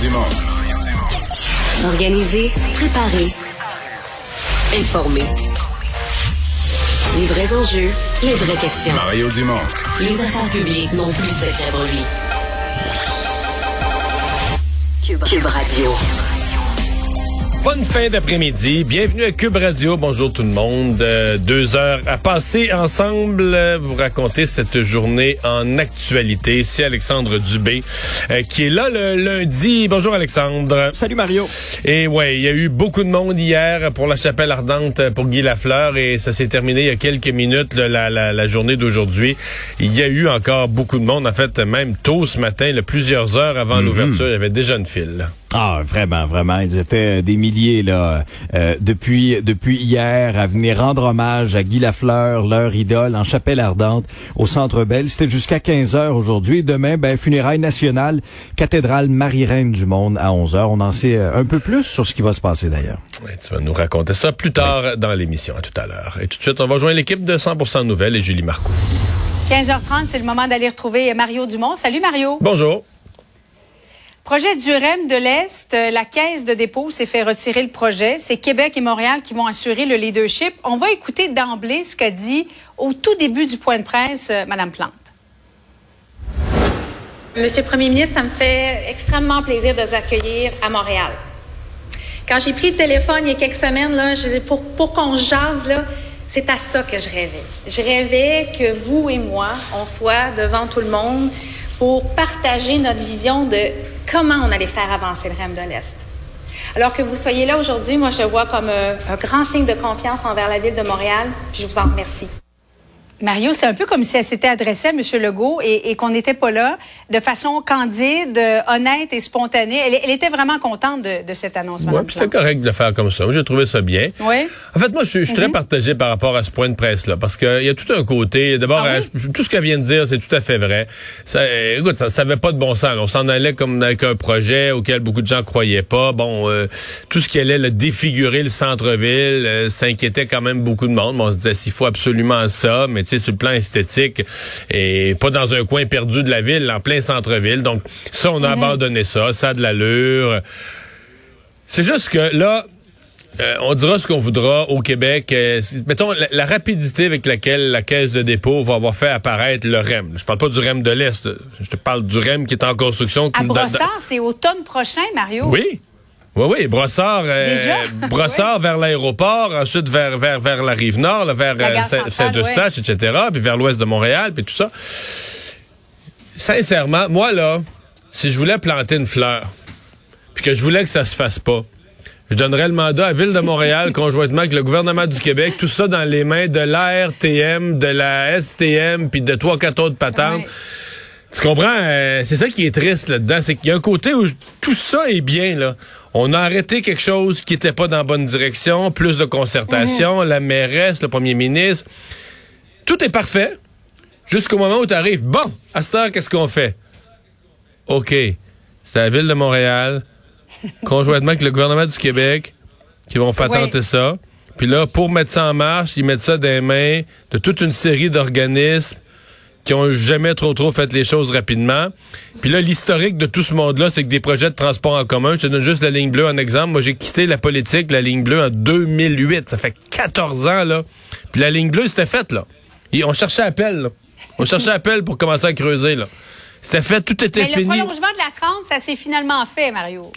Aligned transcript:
Dumont. 0.00 0.24
Organiser, 1.84 2.52
préparer, 2.74 3.34
informer. 4.78 5.24
Les 7.18 7.26
vrais 7.26 7.52
enjeux, 7.52 7.90
les 8.22 8.34
vraies 8.34 8.56
questions. 8.56 8.94
Mario 8.94 9.28
Dumont. 9.30 9.58
Les 10.00 10.20
affaires 10.20 10.48
publiques 10.50 10.92
n'ont 10.92 11.10
plus 11.12 11.26
de 11.26 11.32
secret 11.32 11.72
lui. 11.92 12.04
Cube, 15.04 15.24
Cube 15.24 15.46
Radio. 15.46 15.90
Bonne 17.68 17.84
fin 17.84 18.08
d'après-midi. 18.08 18.82
Bienvenue 18.84 19.24
à 19.24 19.30
Cube 19.30 19.56
Radio. 19.56 19.98
Bonjour 19.98 20.32
tout 20.32 20.40
le 20.40 20.48
monde. 20.48 21.02
Euh, 21.02 21.36
deux 21.36 21.76
heures 21.76 22.00
à 22.06 22.16
passer 22.16 22.72
ensemble. 22.72 23.52
Euh, 23.54 23.76
vous 23.78 23.94
raconter 23.94 24.46
cette 24.46 24.80
journée 24.80 25.36
en 25.44 25.76
actualité. 25.76 26.64
C'est 26.64 26.84
Alexandre 26.84 27.36
Dubé 27.36 27.82
euh, 28.30 28.40
qui 28.40 28.64
est 28.64 28.70
là 28.70 28.88
le 28.88 29.22
lundi. 29.22 29.86
Bonjour 29.86 30.14
Alexandre. 30.14 30.92
Salut 30.94 31.14
Mario. 31.14 31.46
Et 31.84 32.06
ouais, 32.06 32.36
il 32.36 32.40
y 32.40 32.48
a 32.48 32.52
eu 32.52 32.70
beaucoup 32.70 33.04
de 33.04 33.10
monde 33.10 33.38
hier 33.38 33.92
pour 33.92 34.06
la 34.06 34.16
chapelle 34.16 34.50
ardente 34.50 35.10
pour 35.10 35.26
Guy 35.26 35.42
Lafleur 35.42 35.98
et 35.98 36.16
ça 36.16 36.32
s'est 36.32 36.48
terminé 36.48 36.80
il 36.80 36.86
y 36.86 36.90
a 36.90 36.96
quelques 36.96 37.28
minutes 37.28 37.74
la, 37.74 38.08
la, 38.08 38.32
la, 38.32 38.46
journée 38.46 38.76
d'aujourd'hui. 38.76 39.36
Il 39.78 39.94
y 39.94 40.02
a 40.02 40.06
eu 40.06 40.26
encore 40.26 40.68
beaucoup 40.68 40.98
de 40.98 41.04
monde. 41.04 41.26
En 41.26 41.34
fait, 41.34 41.58
même 41.58 41.96
tôt 42.02 42.24
ce 42.24 42.38
matin, 42.38 42.72
là, 42.72 42.80
plusieurs 42.80 43.36
heures 43.36 43.58
avant 43.58 43.76
Mhm. 43.76 43.84
l'ouverture, 43.84 44.26
il 44.26 44.32
y 44.32 44.34
avait 44.34 44.48
déjà 44.48 44.76
une 44.76 44.86
file. 44.86 45.28
Ah, 45.54 45.80
vraiment, 45.82 46.26
vraiment. 46.26 46.58
Ils 46.58 46.76
étaient 46.76 47.22
des 47.22 47.36
milliers 47.36 47.82
là 47.82 48.24
euh, 48.54 48.74
depuis 48.80 49.40
depuis 49.42 49.78
hier 49.78 50.38
à 50.38 50.46
venir 50.46 50.78
rendre 50.78 51.04
hommage 51.04 51.56
à 51.56 51.62
Guy 51.62 51.78
Lafleur, 51.78 52.46
leur 52.46 52.74
idole, 52.74 53.16
en 53.16 53.24
chapelle 53.24 53.58
ardente 53.58 54.04
au 54.36 54.46
Centre 54.46 54.84
Bell. 54.84 55.08
C'était 55.08 55.30
jusqu'à 55.30 55.58
15 55.58 55.96
heures 55.96 56.16
aujourd'hui. 56.16 56.62
Demain, 56.62 56.98
ben 56.98 57.16
funérailles 57.16 57.58
nationales, 57.58 58.20
cathédrale 58.56 59.08
Marie-Reine 59.08 59.72
du 59.72 59.86
Monde 59.86 60.18
à 60.20 60.32
11 60.32 60.54
heures. 60.54 60.70
On 60.70 60.80
en 60.80 60.92
sait 60.92 61.16
euh, 61.16 61.34
un 61.34 61.46
peu 61.46 61.60
plus 61.60 61.84
sur 61.84 62.06
ce 62.06 62.14
qui 62.14 62.20
va 62.20 62.34
se 62.34 62.42
passer 62.42 62.68
d'ailleurs. 62.68 63.00
Ouais, 63.24 63.38
tu 63.42 63.54
vas 63.54 63.60
nous 63.60 63.72
raconter 63.72 64.12
ça 64.12 64.32
plus 64.32 64.52
tard 64.52 64.98
dans 64.98 65.14
l'émission. 65.14 65.54
À 65.56 65.62
tout 65.62 65.80
à 65.80 65.86
l'heure. 65.86 66.18
Et 66.20 66.26
tout 66.26 66.36
de 66.36 66.42
suite, 66.42 66.60
on 66.60 66.66
va 66.66 66.76
joindre 66.76 66.96
l'équipe 66.96 67.24
de 67.24 67.38
100% 67.38 67.86
Nouvelles 67.86 68.16
et 68.16 68.20
Julie 68.20 68.42
Marcoux. 68.42 68.72
15h30, 69.48 70.08
c'est 70.08 70.18
le 70.18 70.24
moment 70.24 70.46
d'aller 70.46 70.68
retrouver 70.68 71.14
Mario 71.14 71.46
Dumont. 71.46 71.74
Salut 71.74 72.00
Mario. 72.00 72.36
Bonjour. 72.42 72.84
Projet 74.28 74.56
du 74.56 74.70
REM 74.70 75.06
de 75.08 75.16
l'Est, 75.16 75.72
euh, 75.72 75.90
la 75.90 76.04
caisse 76.04 76.44
de 76.44 76.52
dépôt 76.52 76.90
s'est 76.90 77.06
fait 77.06 77.22
retirer 77.22 77.62
le 77.62 77.70
projet. 77.70 78.18
C'est 78.18 78.36
Québec 78.36 78.76
et 78.76 78.82
Montréal 78.82 79.22
qui 79.22 79.32
vont 79.32 79.46
assurer 79.46 79.86
le 79.86 79.96
leadership. 79.96 80.52
On 80.64 80.76
va 80.76 80.90
écouter 80.90 81.28
d'emblée 81.28 81.82
ce 81.82 81.96
qu'a 81.96 82.10
dit 82.10 82.46
au 82.76 82.92
tout 82.92 83.14
début 83.14 83.46
du 83.46 83.56
point 83.56 83.78
de 83.78 83.84
presse 83.84 84.28
euh, 84.30 84.44
Mme 84.44 84.70
Plante. 84.70 84.92
Monsieur 87.36 87.62
le 87.62 87.68
Premier 87.68 87.88
ministre, 87.88 88.16
ça 88.16 88.22
me 88.22 88.28
fait 88.28 88.90
extrêmement 88.90 89.42
plaisir 89.42 89.74
de 89.74 89.80
vous 89.80 89.94
accueillir 89.94 90.52
à 90.60 90.68
Montréal. 90.68 91.12
Quand 92.28 92.38
j'ai 92.38 92.52
pris 92.52 92.72
le 92.72 92.76
téléphone 92.76 93.20
il 93.22 93.28
y 93.28 93.34
a 93.34 93.34
quelques 93.34 93.54
semaines, 93.54 93.92
là, 93.92 94.12
je 94.14 94.24
disais 94.24 94.40
pour, 94.40 94.62
pour 94.62 94.92
qu'on 94.92 95.16
jase, 95.16 95.66
là, 95.66 95.86
c'est 96.26 96.50
à 96.50 96.58
ça 96.58 96.82
que 96.82 96.98
je 96.98 97.08
rêvais. 97.08 97.42
Je 97.66 97.80
rêvais 97.80 98.48
que 98.52 98.74
vous 98.74 99.08
et 99.08 99.16
moi, 99.16 99.48
on 99.74 99.86
soit 99.86 100.32
devant 100.36 100.66
tout 100.66 100.80
le 100.80 100.90
monde 100.90 101.30
pour 101.78 102.04
partager 102.14 102.78
notre 102.78 103.04
vision 103.04 103.44
de 103.44 103.58
comment 104.10 104.36
on 104.44 104.50
allait 104.52 104.66
faire 104.66 104.92
avancer 104.92 105.28
le 105.28 105.34
REM 105.34 105.54
de 105.54 105.68
l'Est. 105.68 105.94
Alors 106.74 106.92
que 106.92 107.02
vous 107.02 107.16
soyez 107.16 107.46
là 107.46 107.58
aujourd'hui, 107.58 107.96
moi, 107.96 108.10
je 108.10 108.18
le 108.18 108.24
vois 108.24 108.46
comme 108.46 108.68
un, 108.68 109.12
un 109.12 109.16
grand 109.16 109.44
signe 109.44 109.66
de 109.66 109.74
confiance 109.74 110.24
envers 110.24 110.48
la 110.48 110.58
ville 110.58 110.74
de 110.74 110.82
Montréal, 110.82 111.28
puis 111.52 111.62
je 111.62 111.68
vous 111.68 111.78
en 111.78 111.84
remercie. 111.84 112.28
Mario, 113.20 113.52
c'est 113.52 113.66
un 113.66 113.74
peu 113.74 113.84
comme 113.86 114.04
si 114.04 114.16
elle 114.16 114.24
s'était 114.24 114.48
adressée 114.48 114.88
à 114.88 114.90
M. 114.90 115.00
Legault 115.20 115.60
et, 115.62 115.90
et 115.90 115.96
qu'on 115.96 116.10
n'était 116.10 116.34
pas 116.34 116.50
là 116.50 116.78
de 117.10 117.20
façon 117.20 117.62
candide, 117.66 118.38
honnête 118.68 119.08
et 119.12 119.20
spontanée. 119.20 119.80
Elle, 119.84 119.98
elle 120.04 120.10
était 120.10 120.28
vraiment 120.28 120.58
contente 120.58 121.02
de, 121.02 121.26
de 121.26 121.34
cette 121.34 121.56
annonce, 121.56 121.84
Mme 121.84 122.04
puis 122.04 122.14
c'était 122.18 122.28
correct 122.38 122.60
de 122.60 122.66
le 122.66 122.72
faire 122.72 122.92
comme 122.94 123.10
ça. 123.10 123.24
Moi, 123.24 123.32
J'ai 123.34 123.44
trouvé 123.44 123.66
ça 123.66 123.80
bien. 123.80 124.10
Oui. 124.20 124.46
En 124.74 124.78
fait, 124.78 124.92
moi, 124.92 125.04
je 125.04 125.24
suis, 125.24 125.34
très 125.34 125.48
partagé 125.48 125.94
par 125.94 126.08
rapport 126.10 126.36
à 126.36 126.44
ce 126.44 126.50
point 126.50 126.68
de 126.68 126.74
presse-là, 126.74 127.16
parce 127.16 127.36
qu'il 127.36 127.62
y 127.62 127.68
a 127.68 127.74
tout 127.74 127.92
un 127.92 128.04
côté. 128.04 128.58
D'abord, 128.58 128.82
Ah 128.84 128.98
oui? 128.98 129.06
euh, 129.14 129.28
tout 129.32 129.42
ce 129.42 129.48
qu'elle 129.48 129.62
vient 129.62 129.78
de 129.78 129.84
dire, 129.84 130.06
c'est 130.06 130.18
tout 130.18 130.34
à 130.34 130.40
fait 130.40 130.58
vrai. 130.58 130.86
Ça, 131.24 131.40
euh, 131.40 131.78
écoute, 131.78 131.98
ça, 131.98 132.10
ça 132.10 132.22
avait 132.22 132.36
pas 132.36 132.52
de 132.52 132.58
bon 132.58 132.74
sens. 132.74 132.92
On 132.98 133.06
s'en 133.06 133.28
allait 133.28 133.54
comme 133.54 133.82
avec 133.82 134.02
un 134.02 134.14
projet 134.14 134.70
auquel 134.70 135.00
beaucoup 135.00 135.22
de 135.22 135.26
gens 135.26 135.42
croyaient 135.42 135.82
pas. 135.82 136.12
Bon, 136.12 136.48
euh, 136.48 136.66
tout 137.08 137.20
ce 137.20 137.28
qui 137.28 137.40
allait 137.40 137.58
le 137.58 137.70
défigurer 137.70 138.42
le 138.42 138.48
centre-ville, 138.48 139.46
euh, 139.46 139.68
ça 139.68 139.86
inquiétait 139.86 140.26
quand 140.26 140.40
même 140.40 140.62
beaucoup 140.62 140.86
de 140.88 140.92
monde. 140.92 141.16
Bon, 141.16 141.26
on 141.28 141.32
se 141.32 141.36
disait 141.36 141.54
s'il 141.54 141.72
faut 141.72 141.86
absolument 141.86 142.48
ça, 142.48 142.86
mais 142.88 143.04
sur 143.08 143.32
le 143.32 143.38
plan 143.38 143.52
esthétique, 143.52 144.22
et 144.70 145.14
pas 145.18 145.30
dans 145.30 145.54
un 145.54 145.64
coin 145.64 145.86
perdu 145.86 146.22
de 146.22 146.30
la 146.30 146.42
ville, 146.42 146.70
en 146.70 146.80
plein 146.80 147.00
centre-ville. 147.00 147.62
Donc, 147.62 147.82
ça, 148.12 148.30
on 148.32 148.42
a 148.42 148.50
abandonné 148.50 149.04
ça. 149.04 149.32
Ça 149.32 149.50
a 149.50 149.54
de 149.54 149.62
l'allure. 149.62 150.40
C'est 151.66 151.82
juste 151.82 152.08
que 152.10 152.36
là, 152.36 152.64
euh, 153.40 153.54
on 153.60 153.74
dira 153.74 153.98
ce 153.98 154.06
qu'on 154.06 154.18
voudra 154.18 154.68
au 154.68 154.80
Québec. 154.80 155.30
Euh, 155.32 155.60
mettons, 155.86 156.12
la, 156.12 156.26
la 156.32 156.46
rapidité 156.46 157.06
avec 157.06 157.24
laquelle 157.24 157.70
la 157.70 157.82
Caisse 157.82 158.12
de 158.12 158.22
dépôt 158.22 158.64
va 158.64 158.74
avoir 158.74 158.96
fait 158.96 159.08
apparaître 159.08 159.66
le 159.66 159.78
REM. 159.78 160.14
Je 160.16 160.24
parle 160.24 160.38
pas 160.38 160.48
du 160.48 160.58
REM 160.58 160.82
de 160.82 160.90
l'Est. 160.90 161.28
Je 161.60 161.68
te 161.68 161.76
parle 161.76 162.04
du 162.04 162.18
REM 162.18 162.46
qui 162.46 162.54
est 162.54 162.64
en 162.64 162.74
construction. 162.74 163.30
À 163.34 163.44
Brossard, 163.44 163.98
c'est 164.00 164.18
automne 164.18 164.64
prochain, 164.64 165.02
Mario. 165.14 165.46
Oui. 165.46 165.80
Oui, 166.38 166.46
oui, 166.50 166.68
Brossard, 166.68 167.24
euh? 167.26 167.56
Brossard 168.08 168.60
vers 168.60 168.78
l'aéroport, 168.78 169.52
ensuite 169.52 169.88
vers, 169.88 170.18
vers, 170.18 170.38
vers 170.38 170.62
la 170.62 170.72
rive 170.72 170.96
nord, 170.96 171.24
là, 171.24 171.34
vers 171.34 171.56
euh, 171.58 172.08
Saint-Eustache, 172.10 172.78
etc., 172.78 173.12
puis 173.32 173.40
vers 173.40 173.56
l'ouest 173.56 173.78
de 173.78 173.84
Montréal, 173.84 174.32
puis 174.32 174.44
tout 174.44 174.54
ça. 174.54 174.70
Sincèrement, 176.36 177.08
moi, 177.08 177.32
là, 177.32 177.58
si 178.12 178.30
je 178.30 178.38
voulais 178.38 178.58
planter 178.58 178.94
une 178.94 179.08
fleur, 179.08 179.48
puis 180.34 180.44
que 180.44 180.54
je 180.54 180.62
voulais 180.62 180.84
que 180.84 180.90
ça 180.90 181.04
se 181.04 181.16
fasse 181.16 181.40
pas, 181.40 181.64
je 182.30 182.36
donnerais 182.36 182.68
le 182.68 182.74
mandat 182.74 183.08
à 183.08 183.12
Ville 183.12 183.32
de 183.32 183.40
Montréal, 183.40 183.92
conjointement 183.92 184.42
avec 184.42 184.52
le 184.52 184.62
gouvernement 184.62 185.08
du 185.08 185.18
Québec, 185.18 185.54
tout 185.58 185.66
ça 185.66 185.88
dans 185.88 186.08
les 186.08 186.22
mains 186.22 186.46
de 186.46 186.60
l'ARTM, 186.60 187.80
de 187.80 187.88
la 187.88 188.40
STM, 188.40 189.10
puis 189.10 189.22
de 189.22 189.34
trois, 189.34 189.58
quatre 189.58 189.82
autres 189.82 189.96
patentes. 189.96 190.42
Ouais. 190.42 190.48
Tu 191.32 191.40
comprends? 191.42 191.66
Euh, 191.68 192.22
c'est 192.24 192.36
ça 192.36 192.48
qui 192.48 192.64
est 192.64 192.74
triste 192.74 193.08
là-dedans. 193.08 193.38
C'est 193.42 193.54
qu'il 193.54 193.68
y 193.68 193.72
a 193.72 193.76
un 193.76 193.80
côté 193.80 194.14
où 194.14 194.26
tout 194.60 194.74
ça 194.74 195.10
est 195.10 195.20
bien, 195.20 195.56
là. 195.56 195.76
On 196.14 196.32
a 196.32 196.38
arrêté 196.38 196.80
quelque 196.80 197.00
chose 197.02 197.42
qui 197.42 197.54
était 197.54 197.72
pas 197.72 197.86
dans 197.86 197.98
la 197.98 198.02
bonne 198.02 198.24
direction, 198.24 198.90
plus 198.90 199.18
de 199.18 199.26
concertation, 199.26 200.22
la 200.22 200.40
mairesse, 200.40 201.02
le 201.02 201.08
premier 201.08 201.34
ministre. 201.34 201.84
Tout 202.86 203.02
est 203.04 203.10
parfait 203.10 203.58
jusqu'au 204.26 204.56
moment 204.56 204.78
où 204.78 204.86
tu 204.86 204.94
arrives. 204.94 205.22
Bon, 205.22 205.42
à 205.74 205.82
cette 205.82 205.94
heure, 205.94 206.10
qu'est-ce 206.10 206.30
qu'on 206.30 206.48
fait? 206.48 206.74
OK. 207.88 208.14
C'est 208.84 208.98
la 208.98 209.10
ville 209.10 209.28
de 209.28 209.34
Montréal, 209.34 210.02
conjointement 210.84 211.28
avec 211.32 211.42
le 211.42 211.50
gouvernement 211.50 211.84
du 211.84 211.96
Québec, 211.98 212.54
qui 213.10 213.18
vont 213.18 213.34
patenter 213.34 213.78
Oui. 213.78 213.84
ça. 213.84 214.16
Puis 214.56 214.66
là, 214.66 214.86
pour 214.86 215.10
mettre 215.10 215.30
ça 215.30 215.44
en 215.44 215.54
marche, 215.54 215.92
ils 215.96 216.04
mettent 216.04 216.22
ça 216.22 216.38
dans 216.38 216.48
les 216.48 216.62
mains 216.62 217.02
de 217.30 217.38
toute 217.38 217.60
une 217.60 217.70
série 217.70 218.08
d'organismes 218.10 218.96
qui 219.68 219.74
ont 219.74 219.90
jamais 219.90 220.34
trop 220.34 220.54
trop 220.54 220.72
fait 220.72 220.90
les 220.94 221.04
choses 221.04 221.30
rapidement. 221.30 221.88
Puis 222.40 222.48
là, 222.48 222.62
l'historique 222.62 223.18
de 223.18 223.26
tout 223.26 223.42
ce 223.42 223.52
monde-là, 223.52 223.90
c'est 223.90 224.02
que 224.02 224.08
des 224.08 224.18
projets 224.18 224.48
de 224.48 224.54
transport 224.54 224.94
en 224.94 225.04
commun, 225.04 225.34
je 225.34 225.40
te 225.40 225.46
donne 225.46 225.60
juste 225.60 225.82
la 225.82 225.90
ligne 225.90 226.10
bleue 226.10 226.26
en 226.26 226.38
exemple. 226.38 226.72
Moi, 226.72 226.80
j'ai 226.80 226.94
quitté 226.94 227.26
la 227.26 227.36
politique, 227.36 227.90
la 227.90 228.00
ligne 228.00 228.22
bleue, 228.22 228.42
en 228.42 228.48
2008. 228.48 229.46
Ça 229.50 229.58
fait 229.58 229.74
14 229.90 230.46
ans, 230.46 230.64
là. 230.64 230.84
Puis 231.32 231.42
la 231.42 231.50
ligne 231.50 231.70
bleue, 231.70 231.86
c'était 231.86 232.06
faite, 232.06 232.32
là. 232.32 232.46
Et 232.94 233.04
on 233.04 233.12
cherchait 233.12 233.42
appel, 233.42 233.82
là. 233.82 233.88
On 234.38 234.46
cherchait 234.46 234.70
appel 234.70 235.04
pour 235.04 235.18
commencer 235.18 235.44
à 235.44 235.52
creuser, 235.52 235.96
là. 235.96 236.08
C'était 236.62 236.80
fait, 236.80 237.02
tout 237.02 237.22
était 237.22 237.42
Mais 237.42 237.48
le 237.48 237.52
fini. 237.52 237.66
prolongement 237.66 238.10
de 238.10 238.18
la 238.18 238.30
30, 238.40 238.64
ça 238.70 238.78
s'est 238.78 238.96
finalement 238.96 239.44
fait, 239.44 239.70
Mario. 239.70 240.10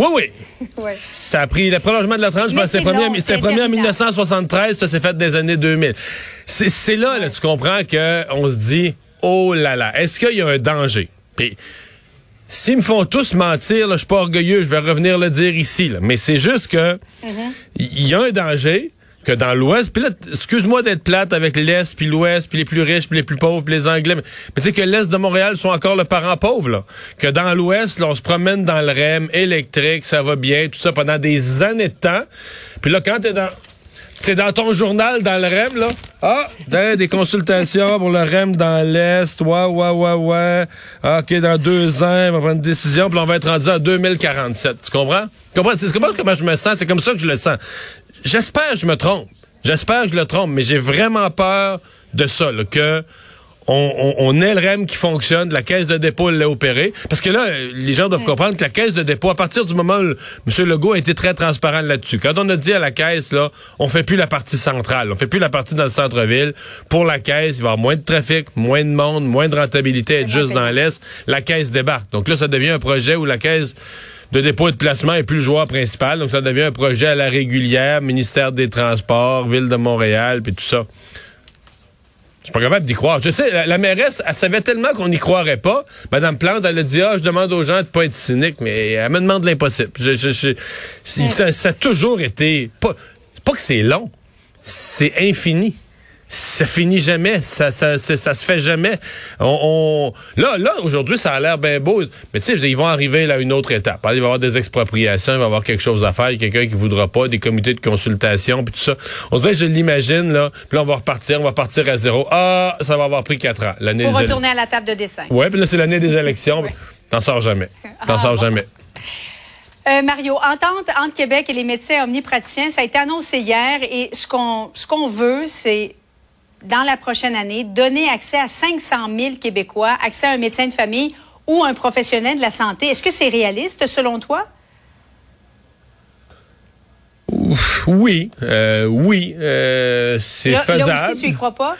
Oui, 0.00 0.06
oui. 0.14 0.66
Ouais. 0.76 0.92
Ça 0.94 1.42
a 1.42 1.46
pris 1.46 1.70
le 1.70 1.78
prolongement 1.78 2.16
de 2.16 2.20
la 2.20 2.30
tranche, 2.30 2.50
je 2.50 2.54
pense 2.54 2.64
que 2.64 2.70
c'était 2.78 2.84
premier, 2.84 3.18
c'était 3.20 3.38
premier 3.38 3.62
en 3.62 3.64
interminable. 3.64 3.76
1973, 3.76 4.78
ça 4.78 4.88
s'est 4.88 5.00
fait 5.00 5.16
des 5.16 5.34
années 5.34 5.56
2000. 5.56 5.94
C'est 6.46 6.96
là, 6.96 7.18
là, 7.18 7.30
tu 7.30 7.40
comprends 7.40 7.80
que 7.88 8.24
on 8.34 8.48
se 8.50 8.56
dit, 8.56 8.94
oh 9.22 9.54
là 9.54 9.76
là, 9.76 9.98
est-ce 9.98 10.18
qu'il 10.20 10.36
y 10.36 10.42
a 10.42 10.46
un 10.48 10.58
danger? 10.58 11.08
Puis, 11.36 11.56
s'ils 12.46 12.76
me 12.76 12.82
font 12.82 13.04
tous 13.04 13.34
mentir, 13.34 13.88
là, 13.88 13.94
je 13.94 14.00
suis 14.00 14.06
pas 14.06 14.16
orgueilleux, 14.16 14.62
je 14.62 14.68
vais 14.68 14.78
revenir 14.78 15.16
le 15.18 15.30
dire 15.30 15.54
ici, 15.54 15.88
là. 15.88 15.98
mais 16.02 16.16
c'est 16.16 16.38
juste 16.38 16.68
que 16.68 16.98
Mm-hmm. 17.24 17.52
il 17.76 18.06
y 18.08 18.14
a 18.14 18.20
un 18.22 18.30
danger 18.30 18.90
que 19.24 19.32
dans 19.32 19.54
l'Ouest, 19.54 19.92
puis 19.92 20.02
là, 20.02 20.10
excuse-moi 20.28 20.82
d'être 20.82 21.02
plate 21.02 21.32
avec 21.32 21.56
l'Est, 21.56 21.96
puis 21.96 22.06
l'Ouest, 22.06 22.48
puis 22.48 22.58
les 22.58 22.64
plus 22.64 22.82
riches, 22.82 23.08
puis 23.08 23.18
les 23.18 23.22
plus 23.22 23.36
pauvres, 23.36 23.62
puis 23.62 23.74
les 23.74 23.86
Anglais, 23.86 24.14
mais, 24.14 24.22
tu 24.56 24.62
sais 24.62 24.72
que 24.72 24.82
l'Est 24.82 25.10
de 25.10 25.16
Montréal 25.16 25.56
sont 25.56 25.68
encore 25.68 25.96
le 25.96 26.04
parent 26.04 26.36
pauvre, 26.36 26.68
là. 26.70 26.84
Que 27.18 27.26
dans 27.26 27.54
l'Ouest, 27.54 27.98
là, 27.98 28.06
on 28.06 28.14
se 28.14 28.22
promène 28.22 28.64
dans 28.64 28.80
le 28.80 28.92
REM 28.92 29.28
électrique, 29.32 30.04
ça 30.04 30.22
va 30.22 30.36
bien, 30.36 30.68
tout 30.68 30.80
ça 30.80 30.92
pendant 30.92 31.18
des 31.18 31.62
années 31.62 31.88
de 31.88 31.94
temps. 31.94 32.22
Puis 32.80 32.90
là, 32.90 33.00
quand 33.00 33.20
t'es 33.20 33.32
dans... 33.32 33.48
T'es 34.22 34.34
dans 34.34 34.52
ton 34.52 34.74
journal 34.74 35.22
dans 35.22 35.40
le 35.40 35.48
REM, 35.48 35.78
là. 35.78 35.88
Ah, 36.20 36.46
dans 36.68 36.94
des 36.94 37.08
consultations 37.08 37.98
pour 37.98 38.10
le 38.10 38.20
REM 38.20 38.54
dans 38.54 38.86
l'Est. 38.86 39.40
Ouais, 39.40 39.64
ouais, 39.64 39.88
ouais, 39.88 40.12
ouais. 40.12 40.66
Ah, 41.02 41.20
OK, 41.20 41.40
dans 41.40 41.56
deux 41.56 42.02
ans, 42.02 42.28
on 42.28 42.32
va 42.32 42.38
prendre 42.38 42.56
une 42.56 42.60
décision, 42.60 43.08
puis 43.08 43.18
on 43.18 43.24
va 43.24 43.36
être 43.36 43.48
rendu 43.48 43.70
en 43.70 43.78
2047. 43.78 44.76
Tu 44.82 44.90
comprends? 44.90 45.24
Tu 45.54 45.60
comprends? 45.62 45.72
C'est 45.78 45.90
comment, 45.90 46.08
comment 46.14 46.34
je 46.34 46.44
me 46.44 46.54
sens? 46.54 46.76
C'est 46.76 46.84
comme 46.84 47.00
ça 47.00 47.12
que 47.12 47.18
je 47.18 47.26
le 47.26 47.36
sens. 47.36 47.56
J'espère 48.24 48.72
que 48.72 48.78
je 48.78 48.86
me 48.86 48.96
trompe. 48.96 49.28
J'espère 49.64 50.04
que 50.04 50.10
je 50.10 50.16
le 50.16 50.24
trompe, 50.24 50.50
mais 50.50 50.62
j'ai 50.62 50.78
vraiment 50.78 51.30
peur 51.30 51.80
de 52.14 52.26
ça, 52.26 52.50
là, 52.50 52.64
que 52.64 53.04
on, 53.66 54.14
on, 54.18 54.40
ait 54.40 54.54
le 54.54 54.60
REM 54.60 54.86
qui 54.86 54.96
fonctionne, 54.96 55.52
la 55.52 55.62
caisse 55.62 55.86
de 55.86 55.96
dépôt 55.96 56.30
l'a 56.30 56.48
opéré. 56.48 56.92
Parce 57.08 57.20
que 57.20 57.30
là, 57.30 57.46
les 57.72 57.92
gens 57.92 58.08
doivent 58.08 58.24
comprendre 58.24 58.56
que 58.56 58.62
la 58.62 58.68
caisse 58.68 58.94
de 58.94 59.02
dépôt, 59.02 59.30
à 59.30 59.36
partir 59.36 59.64
du 59.64 59.74
moment 59.74 59.98
où 59.98 60.10
M. 60.10 60.66
Legault 60.66 60.94
a 60.94 60.98
été 60.98 61.14
très 61.14 61.34
transparent 61.34 61.82
là-dessus, 61.82 62.18
quand 62.18 62.36
on 62.36 62.48
a 62.48 62.56
dit 62.56 62.72
à 62.72 62.80
la 62.80 62.90
caisse, 62.90 63.32
là, 63.32 63.50
on 63.78 63.88
fait 63.88 64.02
plus 64.02 64.16
la 64.16 64.26
partie 64.26 64.56
centrale, 64.56 65.12
on 65.12 65.14
fait 65.14 65.28
plus 65.28 65.38
la 65.38 65.50
partie 65.50 65.74
dans 65.74 65.84
le 65.84 65.90
centre-ville. 65.90 66.54
Pour 66.88 67.04
la 67.04 67.20
caisse, 67.20 67.58
il 67.58 67.62
va 67.62 67.68
y 67.68 67.72
avoir 67.72 67.78
moins 67.78 67.96
de 67.96 68.02
trafic, 68.02 68.48
moins 68.56 68.84
de 68.84 68.90
monde, 68.90 69.24
moins 69.24 69.48
de 69.48 69.56
rentabilité, 69.56 70.20
être 70.20 70.28
juste 70.28 70.52
dans 70.52 70.70
l'Est. 70.70 71.00
La 71.28 71.40
caisse 71.40 71.70
débarque. 71.70 72.10
Donc 72.10 72.28
là, 72.28 72.36
ça 72.36 72.48
devient 72.48 72.70
un 72.70 72.80
projet 72.80 73.14
où 73.14 73.24
la 73.24 73.38
caisse 73.38 73.74
de 74.32 74.40
dépôt 74.40 74.68
et 74.68 74.72
de 74.72 74.76
placement 74.76 75.14
est 75.14 75.22
plus 75.22 75.36
le 75.36 75.42
joueur 75.42 75.66
principal. 75.66 76.18
Donc 76.18 76.30
ça 76.30 76.40
devient 76.40 76.62
un 76.62 76.72
projet 76.72 77.06
à 77.06 77.14
la 77.14 77.28
régulière, 77.28 78.00
ministère 78.00 78.52
des 78.52 78.70
Transports, 78.70 79.48
Ville 79.48 79.68
de 79.68 79.76
Montréal, 79.76 80.42
puis 80.42 80.54
tout 80.54 80.64
ça. 80.64 80.86
Je 82.40 82.46
suis 82.46 82.52
pas 82.52 82.60
capable 82.60 82.86
d'y 82.86 82.94
croire. 82.94 83.20
Je 83.20 83.30
sais, 83.30 83.66
la, 83.66 83.78
mairesse, 83.78 84.22
elle 84.26 84.34
savait 84.34 84.62
tellement 84.62 84.92
qu'on 84.94 85.08
n'y 85.08 85.18
croirait 85.18 85.58
pas. 85.58 85.84
Madame 86.10 86.38
Plante, 86.38 86.64
elle 86.64 86.78
a 86.78 86.82
dit, 86.82 87.02
ah, 87.02 87.18
je 87.18 87.22
demande 87.22 87.52
aux 87.52 87.62
gens 87.62 87.82
de 87.82 87.86
pas 87.86 88.06
être 88.06 88.14
cyniques, 88.14 88.62
mais 88.62 88.92
elle 88.92 89.10
me 89.10 89.20
demande 89.20 89.44
l'impossible. 89.44 89.90
Je, 89.98 90.14
je, 90.14 90.54
ça, 91.04 91.52
ça, 91.52 91.68
a 91.68 91.72
toujours 91.74 92.20
été, 92.22 92.70
pas, 92.80 92.96
pas 93.44 93.52
que 93.52 93.60
c'est 93.60 93.82
long, 93.82 94.10
c'est 94.62 95.12
infini 95.20 95.74
ça 96.32 96.64
finit 96.64 97.00
jamais, 97.00 97.42
ça, 97.42 97.72
ça, 97.72 97.98
ça, 97.98 98.34
se 98.34 98.44
fait 98.44 98.60
jamais. 98.60 99.00
On, 99.40 100.12
là, 100.36 100.58
là, 100.58 100.74
aujourd'hui, 100.84 101.18
ça 101.18 101.32
a 101.32 101.40
l'air 101.40 101.58
bien 101.58 101.80
beau, 101.80 102.04
mais 102.32 102.38
tu 102.38 102.56
sais, 102.56 102.70
ils 102.70 102.76
vont 102.76 102.86
arriver 102.86 103.26
là 103.26 103.34
à 103.34 103.38
une 103.38 103.52
autre 103.52 103.72
étape. 103.72 103.98
Il 104.04 104.08
va 104.08 104.14
y 104.14 104.18
avoir 104.18 104.38
des 104.38 104.56
expropriations, 104.56 105.32
il 105.32 105.38
va 105.38 105.42
y 105.42 105.46
avoir 105.46 105.64
quelque 105.64 105.82
chose 105.82 106.04
à 106.04 106.12
faire, 106.12 106.28
quelqu'un 106.38 106.68
qui 106.68 106.74
voudra 106.74 107.08
pas, 107.08 107.26
des 107.26 107.40
comités 107.40 107.74
de 107.74 107.80
consultation, 107.80 108.62
puis 108.62 108.72
tout 108.72 108.78
ça. 108.78 108.94
On 109.32 109.40
dirait, 109.40 109.54
je 109.54 109.64
l'imagine 109.64 110.32
là, 110.32 110.50
puis 110.68 110.76
là 110.76 110.82
on 110.82 110.86
va 110.86 110.96
repartir, 110.96 111.40
on 111.40 111.44
va 111.44 111.50
partir 111.50 111.88
à 111.88 111.96
zéro. 111.96 112.24
Ah, 112.30 112.76
ça 112.80 112.96
va 112.96 113.04
avoir 113.04 113.24
pris 113.24 113.36
quatre 113.36 113.64
ans. 113.64 113.74
L'année. 113.80 114.04
Pour 114.04 114.16
retourner 114.16 114.48
à 114.48 114.54
la 114.54 114.68
table 114.68 114.86
de 114.86 114.94
dessin. 114.94 115.24
Ouais, 115.30 115.50
puis 115.50 115.58
là 115.58 115.66
c'est 115.66 115.78
l'année 115.78 115.98
des 115.98 116.14
élections. 116.14 116.62
T'en 117.08 117.20
sors 117.20 117.40
jamais. 117.40 117.68
T'en 118.06 118.14
ah, 118.14 118.18
sors 118.20 118.36
jamais. 118.36 118.66
Euh, 119.88 120.02
Mario, 120.02 120.36
entente 120.36 120.88
entre 120.96 121.14
Québec 121.14 121.50
et 121.50 121.54
les 121.54 121.64
médecins 121.64 122.04
omnipraticiens, 122.04 122.70
ça 122.70 122.82
a 122.82 122.84
été 122.84 122.98
annoncé 122.98 123.38
hier 123.38 123.80
et 123.82 124.10
ce 124.12 124.28
qu'on 124.28 124.70
ce 124.74 124.86
qu'on 124.86 125.08
veut, 125.08 125.48
c'est 125.48 125.96
dans 126.64 126.82
la 126.82 126.96
prochaine 126.96 127.34
année, 127.34 127.64
donner 127.64 128.08
accès 128.08 128.38
à 128.38 128.48
500 128.48 128.96
000 129.18 129.36
Québécois, 129.36 129.96
accès 130.04 130.26
à 130.26 130.30
un 130.30 130.38
médecin 130.38 130.66
de 130.66 130.72
famille 130.72 131.14
ou 131.46 131.64
un 131.64 131.74
professionnel 131.74 132.36
de 132.36 132.42
la 132.42 132.50
santé. 132.50 132.86
Est-ce 132.86 133.02
que 133.02 133.10
c'est 133.10 133.28
réaliste 133.28 133.86
selon 133.86 134.18
toi? 134.20 134.46
Oui, 137.86 138.30
euh, 138.42 138.86
oui, 138.86 139.34
euh, 139.38 140.16
c'est 140.18 140.54
faisable. 140.56 140.90
Là 140.90 141.12
aussi, 141.12 141.22
tu 141.22 141.30
y 141.30 141.34
crois 141.34 141.54
pas? 141.54 141.76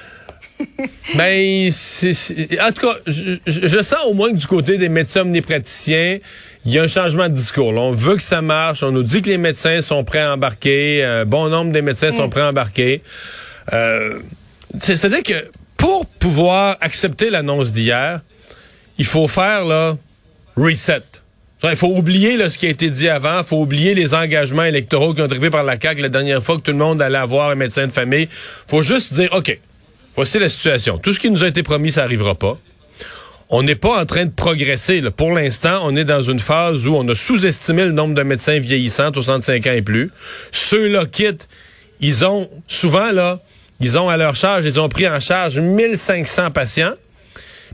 ben, 1.15 1.71
c'est, 1.73 2.13
en 2.61 2.71
tout 2.73 2.87
cas, 2.87 2.97
je, 3.07 3.83
sens 3.83 3.99
au 4.07 4.15
moins 4.15 4.31
que 4.31 4.37
du 4.37 4.47
côté 4.47 4.77
des 4.77 4.89
médecins 4.89 5.23
omnipraticiens, 5.23 6.19
il 6.65 6.73
y 6.73 6.79
a 6.79 6.83
un 6.83 6.89
changement 6.89 7.29
de 7.29 7.35
discours. 7.35 7.73
on 7.75 7.93
veut 7.93 8.17
que 8.17 8.23
ça 8.23 8.43
marche. 8.43 8.83
On 8.83 8.93
nous 8.93 9.03
dit 9.03 9.23
que 9.23 9.31
les 9.31 9.39
médecins 9.39 9.81
sont 9.81 10.05
prêts 10.05 10.21
à 10.21 10.35
embarquer. 10.35 11.03
Un 11.03 11.25
bon 11.25 11.49
nombre 11.49 11.73
des 11.73 11.83
médecins 11.83 12.13
sont 12.13 12.27
mm. 12.27 12.31
prêts 12.31 12.43
à 12.43 12.49
embarquer. 12.49 13.03
Euh, 13.73 14.19
c'est-à-dire 14.79 15.23
que 15.23 15.51
pour 15.77 16.07
pouvoir 16.07 16.77
accepter 16.81 17.31
l'annonce 17.31 17.73
d'hier, 17.73 18.21
il 18.99 19.07
faut 19.07 19.29
faire 19.29 19.65
là 19.65 19.97
reset. 20.57 21.03
Il 21.63 21.77
faut 21.77 21.89
oublier 21.89 22.37
là, 22.37 22.49
ce 22.49 22.57
qui 22.57 22.67
a 22.67 22.71
été 22.71 22.89
dit 22.89 23.09
avant, 23.09 23.41
il 23.41 23.45
faut 23.45 23.61
oublier 23.61 23.95
les 23.95 24.15
engagements 24.15 24.65
électoraux 24.65 25.13
qui 25.13 25.21
ont 25.21 25.27
été 25.27 25.51
par 25.51 25.65
la 25.65 25.79
CAQ 25.81 26.01
la 26.01 26.09
dernière 26.09 26.43
fois 26.43 26.57
que 26.57 26.63
tout 26.63 26.71
le 26.71 26.79
monde 26.79 27.03
allait 27.03 27.19
avoir 27.19 27.51
un 27.51 27.55
médecin 27.55 27.87
de 27.87 27.93
famille. 27.93 28.29
faut 28.67 28.83
juste 28.83 29.13
dire, 29.13 29.29
OK, 29.33 29.59
voici 30.15 30.39
la 30.39 30.49
situation. 30.49 30.99
Tout 30.99 31.13
ce 31.13 31.19
qui 31.19 31.31
nous 31.31 31.45
a 31.45 31.49
été 31.49 31.63
promis, 31.63 31.91
ça 31.91 32.03
n'arrivera 32.03 32.35
pas. 32.35 32.59
On 33.51 33.63
n'est 33.63 33.75
pas 33.75 34.01
en 34.01 34.07
train 34.07 34.25
de 34.25 34.31
progresser. 34.31 35.03
Pour 35.17 35.33
l'instant, 35.33 35.81
on 35.83 35.97
est 35.97 36.05
dans 36.05 36.23
une 36.23 36.39
phase 36.39 36.87
où 36.87 36.95
on 36.95 37.07
a 37.09 37.15
sous-estimé 37.15 37.85
le 37.85 37.93
nombre 37.93 38.15
de 38.15 38.23
médecins 38.23 38.59
vieillissants, 38.59 39.13
65 39.13 39.67
ans 39.67 39.73
et 39.73 39.83
plus. 39.83 40.13
Ceux-là 40.53 41.05
quittent, 41.07 41.49
ils 42.01 42.25
ont 42.25 42.49
souvent 42.69 43.11
là 43.13 43.41
ils 43.81 43.99
ont 43.99 44.09
à 44.09 44.17
leur 44.17 44.35
charge, 44.35 44.65
ils 44.65 44.79
ont 44.79 44.89
pris 44.89 45.09
en 45.09 45.21
charge 45.21 45.59
1500 45.59 46.51
patients. 46.51 46.95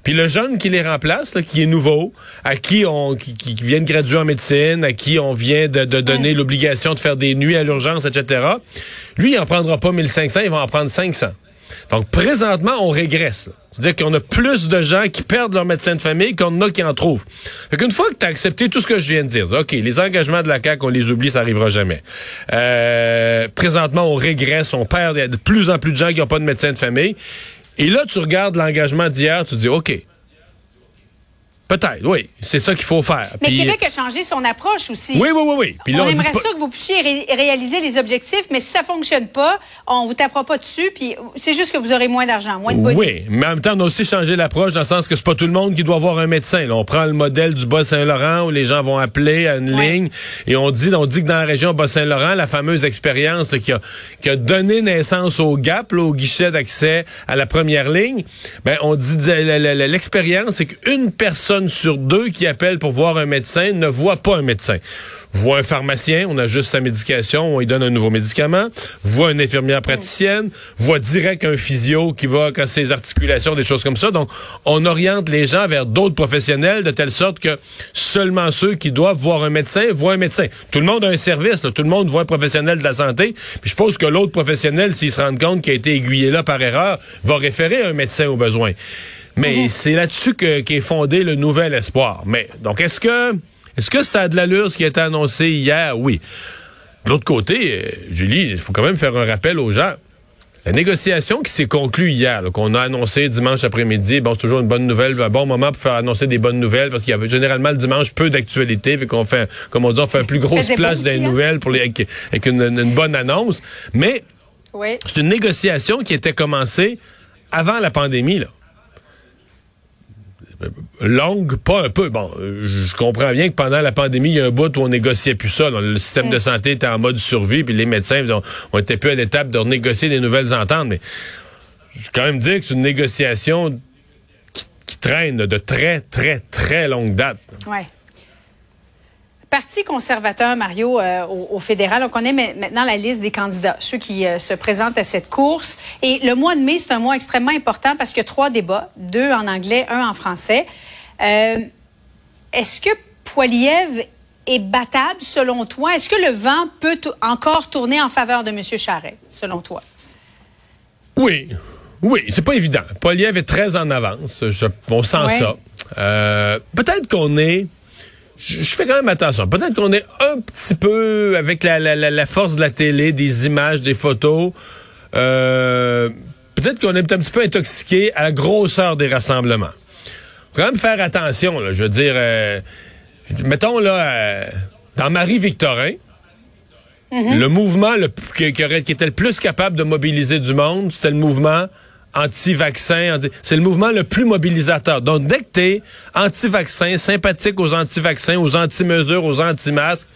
Puis 0.03 0.15
le 0.15 0.29
jeune 0.29 0.59
qui 0.59 0.69
les 0.69 0.83
remplace, 0.83 1.35
qui 1.49 1.63
est 1.63 1.67
nouveau, 1.67 2.13
à 2.45 2.55
qui 2.55 2.85
on 2.87 3.17
qui, 3.17 3.35
qui, 3.35 3.55
vient 3.55 3.81
de 3.81 3.87
graduer 3.87 4.19
en 4.19 4.25
médecine, 4.25 4.85
à 4.85 4.93
qui 4.93 5.19
on 5.19 5.33
vient 5.33 5.67
de, 5.69 5.85
donner 5.85 6.33
l'obligation 6.33 6.95
de 6.95 7.01
faire 7.01 7.17
des 7.17 7.35
nuits 7.35 7.57
à 7.57 7.65
l'urgence, 7.65 8.05
etc. 8.05 8.47
Lui, 9.17 9.33
il 9.33 9.39
en 9.39 9.47
prendra 9.47 9.79
pas 9.79 9.91
1500, 9.91 10.41
il 10.45 10.51
va 10.51 10.59
en 10.59 10.69
prendre 10.69 10.91
500. 10.91 11.27
Donc 11.91 12.09
présentement, 12.11 12.75
on 12.81 12.91
régresse. 12.91 13.51
C'est-à-dire 13.79 14.07
qu'on 14.07 14.15
a 14.15 14.21
plus 14.21 14.69
de 14.69 14.83
gens 14.83 15.05
qui 15.13 15.23
perdent 15.23 15.55
leur 15.55 15.65
médecin 15.65 15.95
de 15.95 16.01
famille 16.01 16.35
qu'on 16.35 16.61
a 16.63 16.71
qui 16.71 16.83
en 16.83 16.95
trouvent. 16.95 17.25
Fait 17.71 17.77
qu'une 17.77 17.93
fois 17.93 18.09
que 18.11 18.17
tu 18.19 18.27
as 18.27 18.29
accepté 18.31 18.69
tout 18.69 18.81
ce 18.81 18.87
que 18.87 18.99
je 18.99 19.13
viens 19.13 19.23
de 19.23 19.29
dire, 19.29 19.53
OK, 19.53 19.73
les 19.73 20.01
engagements 20.01 20.43
de 20.43 20.49
la 20.49 20.63
CAQ, 20.63 20.87
on 20.87 20.89
les 20.89 21.11
oublie, 21.11 21.31
ça 21.31 21.41
arrivera 21.41 21.69
jamais. 21.69 22.03
Euh, 22.53 23.49
présentement, 23.55 24.11
on 24.11 24.15
régresse, 24.15 24.73
on 24.73 24.87
perd, 24.87 25.17
il 25.17 25.29
de 25.29 25.37
plus 25.37 25.69
en 25.69 25.79
plus 25.79 25.93
de 25.93 25.97
gens 25.97 26.09
qui 26.09 26.21
n'ont 26.21 26.27
pas 26.27 26.39
de 26.39 26.45
médecin 26.45 26.73
de 26.73 26.79
famille. 26.79 27.17
Et 27.79 27.89
là, 27.89 28.05
tu 28.09 28.19
regardes 28.19 28.57
l'engagement 28.57 29.11
d'hier, 29.11 29.45
tu 29.45 29.57
dis, 29.57 29.69
OK, 29.69 29.93
Peut-être, 31.69 32.05
oui. 32.05 32.31
C'est 32.41 32.61
ça 32.61 32.75
qu'il 32.75 32.85
faut 32.85 33.03
faire. 33.03 33.31
Mais 33.43 33.49
Québec 33.49 33.83
a 33.83 33.91
changé 33.91 34.23
son 34.23 34.45
approche 34.45 34.89
aussi. 34.89 35.15
Oui, 35.17 35.31
oui, 35.35 35.43
oui. 35.45 35.77
oui. 35.87 35.95
on, 35.99 36.07
aimerait 36.07 36.33
ça 36.33 36.53
que 36.55 36.59
vous 36.59 36.69
puissiez 36.69 37.01
réaliser 37.29 37.81
les 37.81 37.99
objectifs, 37.99 38.45
mais 38.53 38.61
si 38.61 38.69
ça 38.69 38.85
fonctionne 38.85 39.29
pas, 39.29 39.59
on 39.89 40.07
vous 40.07 40.15
tapera 40.15 40.45
pas 40.45 40.59
dessus, 40.59 40.91
puis 40.95 41.17
c'est 41.35 41.55
juste 41.55 41.73
que 41.73 41.79
vous 41.79 41.93
aurez 41.93 42.07
moins 42.07 42.25
d'argent, 42.25 42.61
moins 42.61 42.73
de 42.73 42.81
bonus. 42.81 42.97
Oui, 42.97 43.25
mais 43.29 43.47
en 43.47 43.51
même 43.51 43.61
temps, 43.61 43.73
on 43.75 43.81
a 43.81 43.85
aussi 43.85 44.05
changé 44.05 44.37
l'approche 44.37 44.75
dans 44.75 44.81
le 44.81 44.87
sens 44.87 45.09
que 45.09 45.17
c'est 45.17 45.25
pas 45.25 45.35
tout 45.35 45.47
le 45.47 45.53
monde 45.53 45.75
qui 45.75 45.83
doit 45.83 45.97
avoir 45.97 46.19
un 46.19 46.29
médecin. 46.29 46.69
on 46.71 46.85
prend 46.85 47.05
le 47.05 47.15
modèle 47.15 47.55
du 47.55 47.67
Bas-Saint-Laurent 47.67 48.47
où 48.47 48.51
les 48.51 48.65
gens 48.65 48.85
vont 48.85 48.99
appeler 48.99 49.49
à 49.49 49.57
une 49.57 49.77
ligne 49.77 50.09
et 50.47 50.55
on 50.55 50.71
dit, 50.71 50.95
on 50.95 51.07
dit 51.07 51.23
que 51.23 51.29
dans 51.29 51.35
la 51.35 51.47
région 51.47 51.75
Bas-Saint-Laurent, 51.75 52.35
la 52.35 52.47
fameuse 52.47 52.85
expérience 52.85 53.49
qui, 53.59 53.73
a, 53.73 53.81
qui 54.21 54.31
a 54.31 54.37
donné 54.37 54.83
naissance 54.83 55.41
au 55.41 55.57
GAP, 55.57 55.95
au 55.95 56.15
guichet 56.15 56.53
d'accès 56.53 57.05
à 57.27 57.35
la 57.35 57.47
première 57.47 57.91
ligne, 57.91 58.25
ben 58.65 58.77
on 58.83 58.95
dit 58.95 59.17
l'expérience, 59.17 60.57
c'est 60.57 60.67
qu'une 60.67 61.11
personne 61.11 61.56
sur 61.69 61.99
deux 61.99 62.29
qui 62.29 62.47
appellent 62.47 62.79
pour 62.79 62.93
voir 62.93 63.17
un 63.17 63.27
médecin 63.27 63.73
ne 63.73 63.87
voit 63.87 64.17
pas 64.17 64.37
un 64.37 64.43
médecin. 64.43 64.79
Voit 65.33 65.59
un 65.59 65.63
pharmacien, 65.63 66.27
on 66.29 66.39
ajuste 66.39 66.71
sa 66.71 66.81
médication, 66.81 67.55
on 67.55 67.59
lui 67.59 67.67
donne 67.67 67.83
un 67.83 67.91
nouveau 67.91 68.11
médicament. 68.11 68.69
Voit 69.05 69.33
une 69.33 69.41
infirmière 69.41 69.83
praticienne. 69.83 70.51
Voit 70.79 70.99
direct 70.99 71.45
un 71.45 71.57
physio 71.57 72.13
qui 72.13 72.27
va 72.27 72.53
quand 72.53 72.67
ses 72.67 72.93
articulations, 72.93 73.55
des 73.55 73.65
choses 73.65 73.83
comme 73.83 73.97
ça. 73.97 74.11
Donc, 74.11 74.31
on 74.65 74.87
oriente 74.87 75.29
les 75.29 75.47
gens 75.47 75.67
vers 75.67 75.85
d'autres 75.85 76.15
professionnels 76.15 76.85
de 76.85 76.91
telle 76.91 77.11
sorte 77.11 77.39
que 77.39 77.59
seulement 77.93 78.51
ceux 78.51 78.75
qui 78.75 78.93
doivent 78.93 79.19
voir 79.19 79.43
un 79.43 79.51
médecin 79.51 79.85
voient 79.93 80.15
un 80.15 80.19
médecin. 80.19 80.47
Tout 80.71 80.81
le 80.81 80.87
monde 80.87 81.05
a 81.05 81.09
un 81.09 81.17
service, 81.17 81.63
tout 81.63 81.83
le 81.83 81.89
monde 81.89 82.09
voit 82.09 82.23
un 82.23 82.27
professionnel 82.27 82.79
de 82.79 82.85
la 82.85 82.95
santé. 82.95 83.33
Puis 83.35 83.61
je 83.65 83.71
suppose 83.71 83.99
que 83.99 84.07
l'autre 84.07 84.33
professionnel, 84.33 84.95
s'il 84.95 85.13
se 85.13 85.21
rend 85.21 85.37
compte 85.37 85.63
qu'il 85.63 85.73
a 85.73 85.77
été 85.77 85.95
aiguillé 85.95 86.31
là 86.31 86.43
par 86.43 86.61
erreur, 86.63 86.99
va 87.25 87.37
référer 87.37 87.83
un 87.83 87.93
médecin 87.93 88.27
au 88.27 88.37
besoin. 88.37 88.73
Mais 89.37 89.57
mhm. 89.57 89.69
c'est 89.69 89.93
là-dessus 89.93 90.35
qu'est 90.35 90.81
fondé 90.81 91.23
le 91.23 91.35
nouvel 91.35 91.75
espoir. 91.75 92.23
Mais 92.27 92.49
donc 92.63 92.81
est-ce 92.81 93.01
que 93.01 93.35
est-ce 93.77 93.91
que 93.91 94.03
ça 94.03 94.23
a 94.23 94.29
de 94.29 94.37
l'allure 94.37 94.71
ce 94.71 94.77
qui 94.77 94.85
a 94.85 94.89
été 94.89 95.01
annoncé 95.01 95.51
hier? 95.51 95.99
Oui. 95.99 96.21
De 97.05 97.11
l'autre 97.11 97.25
côté, 97.25 97.73
euh, 97.73 97.91
Julie, 98.11 98.51
il 98.51 98.59
faut 98.59 98.73
quand 98.73 98.83
même 98.83 98.97
faire 98.97 99.17
un 99.17 99.25
rappel 99.25 99.59
aux 99.59 99.71
gens. 99.71 99.93
La 100.65 100.73
négociation 100.73 101.43
qui 101.43 101.53
s'est 101.53 101.67
conclue 101.67 102.11
hier, 102.11 102.43
qu'on 102.53 102.75
a 102.75 102.81
annoncé 102.81 103.29
dimanche 103.29 103.63
après-midi, 103.63 104.21
bon, 104.21 104.33
c'est 104.33 104.41
toujours 104.41 104.59
une 104.59 104.67
bonne 104.67 104.85
nouvelle, 104.85 105.21
un 105.23 105.29
bon 105.29 105.47
moment 105.47 105.71
pour 105.71 105.81
faire 105.81 105.93
annoncer 105.93 106.27
des 106.27 106.39
bonnes 106.39 106.59
nouvelles, 106.59 106.91
parce 106.91 107.05
qu'il 107.05 107.13
y 107.13 107.15
avait 107.15 107.29
généralement 107.29 107.71
le 107.71 107.77
dimanche 107.77 108.13
peu 108.13 108.31
d'actualité, 108.31 108.99
fait 108.99 109.07
qu'on 109.07 109.25
fait, 109.25 109.49
comme 109.71 109.85
on 109.85 109.93
dit, 109.93 110.01
on 110.01 110.09
fait 110.09 110.19
un 110.19 110.25
plus 110.25 110.41
grosse 110.41 110.75
place 110.75 111.03
des 111.03 111.19
hein? 111.19 111.19
nouvelles 111.21 111.61
pour 111.61 111.71
les, 111.71 111.83
avec, 111.83 112.47
une, 112.47 112.95
bonne 112.95 113.15
annonce. 113.15 113.63
Mais 113.93 114.25
c'est 115.07 115.21
une 115.21 115.29
négociation 115.29 115.99
qui 115.99 116.15
était 116.15 116.33
commencée 116.33 116.99
avant 117.53 117.79
la 117.79 117.93
pandémie, 117.93 118.41
là 118.41 118.49
longue, 121.01 121.57
pas 121.57 121.85
un 121.85 121.91
peu. 121.91 122.09
Bon, 122.09 122.31
je 122.39 122.95
comprends 122.97 123.33
bien 123.33 123.49
que 123.49 123.55
pendant 123.55 123.81
la 123.81 123.93
pandémie, 123.93 124.31
il 124.31 124.37
y 124.37 124.41
a 124.41 124.47
un 124.47 124.51
bout 124.51 124.77
où 124.77 124.81
on 124.81 124.89
négociait 124.89 125.35
plus 125.35 125.49
ça. 125.49 125.71
Le 125.71 125.99
système 125.99 126.31
de 126.31 126.39
santé 126.39 126.73
était 126.73 126.87
en 126.87 126.99
mode 126.99 127.19
survie, 127.19 127.65
puis 127.65 127.75
les 127.75 127.87
médecins 127.87 128.25
ont, 128.73 128.79
été 128.79 128.97
peu 128.97 129.11
à 129.11 129.15
l'étape 129.15 129.51
de 129.51 129.59
renégocier 129.59 130.09
des 130.09 130.21
nouvelles 130.21 130.55
ententes. 130.55 130.89
Mais 130.89 131.01
je 131.91 132.01
vais 132.01 132.11
quand 132.13 132.25
même 132.25 132.39
dire 132.39 132.61
que 132.61 132.67
c'est 132.67 132.75
une 132.75 132.83
négociation 132.83 133.81
qui, 134.53 134.99
traîne 134.99 135.37
de 135.37 135.59
très, 135.59 136.01
très, 136.01 136.41
très 136.41 136.89
longue 136.89 137.15
date. 137.15 137.39
Ouais. 137.67 137.87
Parti 139.49 139.85
conservateur, 139.85 140.57
Mario, 140.57 140.99
euh, 140.99 141.25
au, 141.27 141.61
fédéral, 141.61 142.03
on 142.03 142.09
connaît 142.09 142.33
maintenant 142.33 142.85
la 142.85 142.97
liste 142.97 143.21
des 143.21 143.31
candidats, 143.31 143.77
ceux 143.79 143.97
qui 143.97 144.27
euh, 144.27 144.41
se 144.41 144.55
présentent 144.55 144.99
à 144.99 145.05
cette 145.05 145.31
course. 145.31 145.79
Et 146.03 146.19
le 146.25 146.35
mois 146.35 146.57
de 146.57 146.61
mai, 146.61 146.79
c'est 146.79 146.93
un 146.93 146.99
mois 146.99 147.15
extrêmement 147.15 147.53
important 147.53 147.95
parce 147.97 148.11
qu'il 148.11 148.19
y 148.19 148.23
a 148.23 148.25
trois 148.25 148.51
débats, 148.51 148.91
deux 148.97 149.31
en 149.31 149.47
anglais, 149.47 149.87
un 149.89 150.09
en 150.09 150.15
français. 150.15 150.67
Euh, 151.23 151.61
est-ce 152.53 152.81
que 152.81 152.91
Poiliev 153.25 154.05
est 154.49 154.59
battable 154.59 155.21
selon 155.21 155.65
toi? 155.65 155.95
Est-ce 155.95 156.09
que 156.09 156.17
le 156.17 156.33
vent 156.33 156.67
peut 156.81 156.99
encore 157.23 157.71
tourner 157.71 158.03
en 158.03 158.09
faveur 158.09 158.43
de 158.43 158.51
M. 158.51 158.63
Charret, 158.63 159.17
selon 159.31 159.61
toi? 159.61 159.81
Oui. 161.17 161.49
Oui, 162.03 162.25
c'est 162.31 162.45
pas 162.45 162.55
évident. 162.55 162.83
Poliev 163.01 163.37
est 163.37 163.49
très 163.49 163.77
en 163.77 163.91
avance. 163.93 164.43
Je, 164.51 164.67
on 164.91 165.03
sent 165.05 165.17
Ouais. 165.17 165.39
ça. 165.39 166.59
Peut-être 166.75 167.09
qu'on 167.09 167.39
est. 167.39 167.69
Je, 168.39 168.63
je 168.63 168.75
fais 168.75 168.87
quand 168.87 168.97
même 168.97 169.09
attention. 169.09 169.47
Peut-être 169.47 169.75
qu'on 169.75 169.93
est 169.93 170.05
un 170.21 170.41
petit 170.41 170.75
peu 170.75 171.37
avec 171.37 171.65
la, 171.65 171.79
la, 171.79 171.97
la, 171.97 172.11
la 172.11 172.27
force 172.27 172.55
de 172.57 172.61
la 172.61 172.71
télé, 172.71 173.13
des 173.13 173.47
images, 173.47 173.83
des 173.83 173.95
photos. 173.95 174.53
Euh, 175.15 176.11
peut-être 176.55 176.81
qu'on 176.81 176.95
est 176.95 177.13
un 177.13 177.19
petit 177.19 177.31
peu 177.31 177.43
intoxiqué 177.43 178.13
à 178.15 178.25
la 178.25 178.33
grosseur 178.33 178.97
des 178.97 179.09
rassemblements. 179.09 179.71
Faut 180.53 180.63
quand 180.63 180.67
même 180.67 180.77
faire 180.77 181.01
attention. 181.01 181.61
Là, 181.61 181.73
je 181.73 181.83
veux 181.85 181.89
dire, 181.89 182.13
euh, 182.17 182.61
mettons 183.45 183.79
là, 183.79 183.95
euh, 184.43 184.45
dans 184.97 185.11
Marie-Victorin, 185.11 185.93
le 187.13 187.47
mouvement 187.47 187.95
le, 187.97 188.09
qui, 188.37 188.65
aurait- 188.65 188.83
qui 188.83 188.93
était 188.93 189.07
le 189.07 189.13
plus 189.13 189.39
capable 189.41 189.77
de 189.77 189.85
mobiliser 189.85 190.39
du 190.41 190.53
monde, 190.55 190.93
c'était 190.93 191.11
le 191.11 191.17
mouvement 191.17 191.67
anti-vaccin. 192.15 193.17
anti- 193.17 193.31
c'est 193.43 193.57
le 193.57 193.63
mouvement 193.63 193.91
le 193.91 194.05
plus 194.05 194.25
mobilisateur. 194.25 195.03
Donc, 195.03 195.27
dès 195.27 195.39
que 195.41 195.45
t'es 195.53 195.83
anti-vaccin, 196.15 196.97
sympathique 196.99 197.59
aux 197.61 197.75
anti-vaccins, 197.75 198.39
aux 198.39 198.57
anti-mesures, 198.57 199.25
aux 199.25 199.41
anti-masques, 199.41 200.09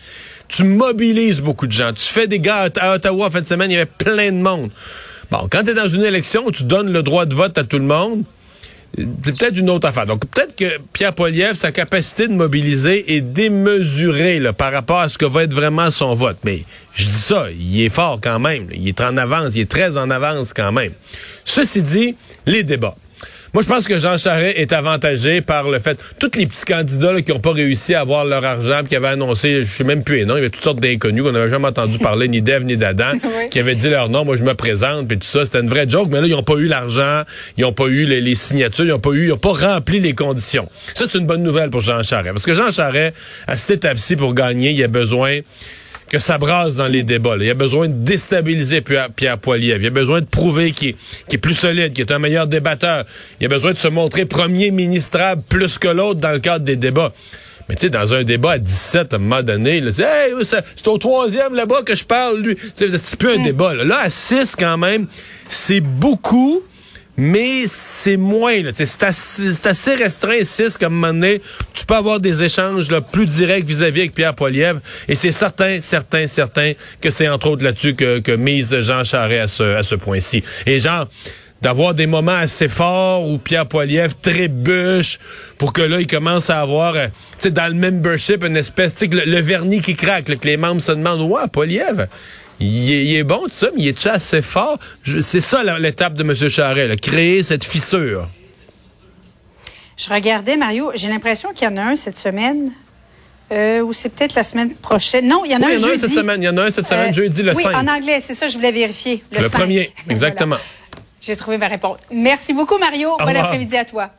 tu 0.49 0.65
mobilises 0.65 1.41
beaucoup 1.41 1.67
de 1.67 1.73
gens. 1.73 1.93
Tu 1.93 2.05
fais 2.05 2.27
des 2.27 2.41
gars 2.41 2.69
à, 2.81 2.95
Ottawa 2.95 3.27
en 3.27 3.31
fin 3.31 3.41
de 3.41 3.47
semaine, 3.47 3.71
il 3.71 3.75
y 3.75 3.77
avait 3.77 3.87
plein 3.87 4.33
de 4.33 4.39
monde. 4.39 4.71
Bon, 5.31 5.47
quand 5.51 5.63
tu 5.63 5.71
es 5.71 5.75
dans 5.75 5.87
une 5.89 6.03
élection, 6.03 6.51
tu 6.51 6.65
donnes 6.65 6.93
le 6.93 7.03
droit 7.03 7.25
de 7.27 7.35
vote 7.35 7.57
à 7.57 7.65
tout 7.65 7.79
le 7.79 7.85
monde. 7.85 8.25
C'est 8.97 9.37
peut-être 9.37 9.57
une 9.57 9.71
autre 9.71 9.87
affaire. 9.87 10.07
Donc, 10.07 10.27
peut-être 10.27 10.57
que 10.57 10.79
Pierre 10.93 11.15
Poilievre, 11.15 11.57
sa 11.57 11.71
capacité 11.71 12.27
de 12.27 12.33
mobiliser 12.33 13.15
est 13.15 13.21
démesurée 13.21 14.41
là, 14.41 14.53
par 14.53 14.73
rapport 14.73 14.99
à 15.01 15.09
ce 15.09 15.17
que 15.17 15.27
va 15.27 15.45
être 15.45 15.55
vraiment 15.55 15.91
son 15.91 16.15
vote. 16.15 16.39
Mais 16.45 16.65
je 16.95 17.07
dis 17.07 17.13
ça, 17.13 17.47
il 17.51 17.81
est 17.83 17.89
fort 17.89 18.19
quand 18.23 18.41
même. 18.41 18.67
Il 18.73 18.89
est 18.89 19.01
en 19.01 19.17
avance, 19.17 19.55
il 19.55 19.63
est 19.63 19.71
très 19.71 19.97
en 19.97 20.11
avance 20.11 20.53
quand 20.53 20.73
même. 20.73 20.93
Ceci 21.45 21.83
dit, 21.83 22.17
les 22.47 22.63
débats. 22.65 22.97
Moi, 23.53 23.63
je 23.65 23.69
pense 23.69 23.87
que 23.89 23.99
Jean 23.99 24.17
Charest 24.17 24.57
est 24.57 24.73
avantagé 24.73 25.41
par 25.41 25.69
le 25.69 25.81
fait... 25.81 25.99
Tous 26.21 26.31
les 26.37 26.47
petits 26.47 26.65
candidats 26.65 27.13
là, 27.13 27.21
qui 27.23 27.33
n'ont 27.33 27.41
pas 27.41 27.53
réussi 27.53 27.95
à 27.95 28.01
avoir 28.01 28.25
leur 28.25 28.45
argent, 28.45 28.83
qui 28.89 28.95
avaient 28.95 29.09
annoncé, 29.09 29.63
je 29.63 29.69
sais 29.69 29.85
même 29.85 30.05
plus 30.05 30.19
les 30.19 30.25
noms, 30.25 30.35
il 30.35 30.39
y 30.39 30.41
avait 30.43 30.51
toutes 30.51 30.63
sortes 30.63 30.81
d'inconnus 30.81 31.23
qu'on 31.25 31.33
n'avait 31.33 31.49
jamais 31.49 31.67
entendu 31.67 31.99
parler, 31.99 32.29
ni 32.29 32.43
d'Ève, 32.43 32.65
ni 32.65 32.77
d'Adam, 32.77 33.13
Oui. 33.25 33.49
qui 33.51 33.59
avaient 33.59 33.75
dit 33.75 33.89
leur 33.89 34.09
nom, 34.09 34.25
moi 34.25 34.37
je 34.37 34.43
me 34.45 34.55
présente, 34.55 35.09
puis 35.09 35.19
tout 35.19 35.27
ça. 35.27 35.45
C'était 35.45 35.61
une 35.61 35.69
vraie 35.69 35.89
joke, 35.89 36.09
mais 36.11 36.21
là, 36.21 36.27
ils 36.29 36.31
n'ont 36.33 36.43
pas 36.45 36.55
eu 36.55 36.67
l'argent, 36.67 37.23
ils 37.57 37.63
n'ont 37.63 37.73
pas 37.73 37.87
eu 37.87 38.05
les, 38.07 38.21
les 38.21 38.35
signatures, 38.37 38.85
ils 38.85 38.89
n'ont 38.91 38.99
pas 39.01 39.11
eu, 39.11 39.25
ils 39.25 39.29
n'ont 39.31 39.37
pas 39.39 39.53
rempli 39.53 39.99
les 40.01 40.15
conditions. 40.15 40.69
Ça, 40.95 41.07
c'est 41.09 41.19
une 41.19 41.27
bonne 41.27 41.43
nouvelle 41.43 41.71
pour 41.71 41.81
Jean 41.81 42.03
Charest. 42.03 42.33
Parce 42.33 42.47
que 42.47 42.55
Jean 42.55 42.71
Charest, 42.71 43.15
à 43.49 43.57
cette 43.57 43.79
étape-ci, 43.79 44.15
pour 44.17 44.33
gagner, 44.35 44.71
il 44.71 44.83
a 44.85 44.89
besoin 44.89 45.41
que 46.11 46.19
ça 46.19 46.39
brasse 46.39 46.75
dans 46.75 46.89
les 46.89 47.05
débats. 47.05 47.37
là. 47.37 47.45
Il 47.45 47.51
a 47.51 47.55
besoin 47.55 47.89
de 47.89 47.95
déstabiliser 47.95 48.83
Pierre, 48.83 49.39
Poilievre. 49.39 49.81
Il 49.81 49.87
a 49.87 49.91
besoin 49.91 50.21
de 50.21 50.27
prouver 50.27 50.73
qu'il 50.73 50.97
est, 51.31 51.39
plus 51.39 51.55
solide, 51.55 51.93
qu'il 51.93 52.05
est 52.05 52.13
un 52.13 52.19
meilleur 52.19 52.49
débatteur. 52.49 53.05
Il 53.41 53.47
a 53.47 53.49
besoin 53.49 53.73
de 53.73 53.79
se 53.79 53.89
montrer 53.89 54.27
premier 54.27 54.73
ministrable 54.73 55.43
plus 55.49 55.79
que 55.79 55.89
l'autre 55.89 56.21
dans 56.21 56.33
le 56.33 56.41
cadre 56.41 56.65
des 56.65 56.77
débats. 56.77 57.13
Mais 57.69 57.77
tu 57.77 57.83
sais, 57.83 57.91
dans 57.91 58.13
un 58.13 58.25
débat 58.25 58.53
à 58.53 58.59
17, 58.59 59.13
à 59.13 59.17
un 59.17 59.19
moment 59.21 59.45
donné, 59.45 59.81
là, 59.81 59.93
c'est 59.93 60.03
hey, 60.03 60.35
c'est 60.43 60.65
c'est 60.75 60.89
au 60.89 60.99
troisième 60.99 61.55
là-bas 61.55 61.85
que 61.85 61.95
je 61.95 62.05
parle, 62.05 62.41
lui. 62.41 62.57
Tu 62.57 62.91
sais, 62.91 62.99
c'est 63.01 63.17
plus 63.17 63.35
un 63.35 63.43
débat. 63.43 63.73
Là. 63.75 63.85
Là, 63.85 64.01
à 64.01 64.11
6, 64.11 64.57
quand 64.57 64.77
même, 64.77 65.07
c'est 65.47 65.81
beaucoup, 65.81 66.63
mais 67.17 67.65
c'est 67.67 68.17
moins. 68.17 68.61
C'est 68.73 69.03
assez, 69.67 69.95
restreint, 69.95 70.43
6, 70.43 70.79
comme 70.79 70.95
moment 70.95 71.13
donné, 71.13 71.43
tu 71.75 71.85
peux 71.85 71.95
avoir 71.95 72.21
des 72.21 72.43
échanges 72.43 72.91
là, 72.91 73.01
plus 73.01 73.27
directs 73.27 73.65
vis-à-vis 73.65 74.01
avec 74.01 74.15
Pierre 74.15 74.35
Poilievre. 74.35 74.81
Et 75.09 75.15
c'est 75.15 75.33
certain, 75.33 75.81
certain, 75.81 76.27
certain 76.27 76.73
que 77.01 77.11
c'est 77.11 77.29
entre 77.29 77.49
autres 77.49 77.65
là-dessus 77.65 77.95
que, 77.95 78.21
que 78.21 78.33
mise 78.33 78.81
Jean 78.81 79.05
Charest 79.05 79.43
à 79.43 79.49
ce, 79.49 79.63
à 79.63 79.83
ce 79.83 79.95
point-ci. 79.95 80.43
Et 80.67 80.81
genre, 80.81 81.07
d'avoir 81.61 81.95
des 81.95 82.07
moments 82.07 82.33
assez 82.33 82.69
forts 82.69 83.29
où 83.29 83.39
Pierre 83.39 83.67
Poilievre 83.67 84.15
trébuche 84.21 85.19
pour 85.59 85.73
que 85.73 85.83
là, 85.83 86.01
il 86.01 86.07
commence 86.07 86.49
à 86.49 86.61
avoir, 86.61 86.95
euh, 86.95 87.07
tu 87.07 87.13
sais, 87.39 87.51
dans 87.51 87.69
le 87.69 87.75
membership, 87.75 88.45
une 88.45 88.57
espèce, 88.57 88.95
tu 88.95 89.11
sais, 89.11 89.27
le 89.27 89.41
vernis 89.41 89.81
qui 89.81 89.95
craque, 89.95 90.29
là, 90.29 90.37
que 90.37 90.47
les 90.47 90.57
membres 90.57 90.81
se 90.81 90.93
demandent, 90.93 91.31
ouais, 91.31 91.49
Poilievre, 91.53 92.07
il 92.61 92.93
est, 92.93 93.05
il 93.07 93.17
est 93.17 93.25
bon, 93.25 93.43
tout 93.45 93.51
ça, 93.51 93.69
mais 93.75 93.83
il 93.83 93.89
est-tu 93.89 94.09
assez 94.09 94.43
fort? 94.43 94.79
C'est 95.03 95.41
ça 95.41 95.63
l'étape 95.79 96.15
de 96.15 96.23
M. 96.23 96.35
Charest, 96.49 96.89
là, 96.89 96.97
créer 96.97 97.43
cette 97.43 97.65
fissure. 97.65 98.29
Je 99.97 100.09
regardais, 100.11 100.57
Mario, 100.57 100.93
j'ai 100.95 101.09
l'impression 101.09 101.53
qu'il 101.53 101.69
y 101.69 101.71
en 101.71 101.77
a 101.77 101.83
un 101.83 101.97
cette 101.97 102.17
semaine. 102.17 102.73
Euh, 103.53 103.81
ou 103.81 103.93
c'est 103.93 104.11
peut-être 104.11 104.35
la 104.37 104.45
semaine 104.45 104.75
prochaine. 104.77 105.27
Non, 105.27 105.45
il 105.45 105.51
y 105.51 105.57
en 105.57 105.61
a 105.61 105.67
Oui, 105.67 105.73
un 105.73 105.77
il 105.77 105.81
y 105.81 105.85
en 105.85 105.89
a 105.89 105.93
un 105.93 105.97
cette 105.99 106.11
semaine. 106.13 106.41
Il 106.41 106.45
y 106.45 106.49
en 106.49 106.57
a 106.57 106.63
un 106.63 106.71
cette 106.71 106.87
semaine, 106.87 107.11
Euh, 107.11 107.13
jeudi, 107.13 107.43
le 107.43 107.53
oui, 107.53 107.63
5. 107.65 107.75
en 107.75 107.89
anglais, 107.89 108.21
c'est 108.21 108.35
ça, 108.35 108.47
je 108.47 108.55
voulais 108.55 108.71
vérifier. 108.71 109.25
Le, 109.33 109.39
Le 109.39 109.43
5. 109.49 109.51
premier, 109.59 109.93
exactement. 110.09 110.55
Voilà. 110.57 110.63
J'ai 111.21 111.35
trouvé 111.37 111.59
ma 111.59 111.67
réponse. 111.67 111.99
Merci 112.13 112.53
beaucoup, 112.53 112.79
Mario. 112.79 113.17
bon 113.19 113.37
après-midi 113.37 113.77
à 113.77 113.85
toi. 113.85 114.11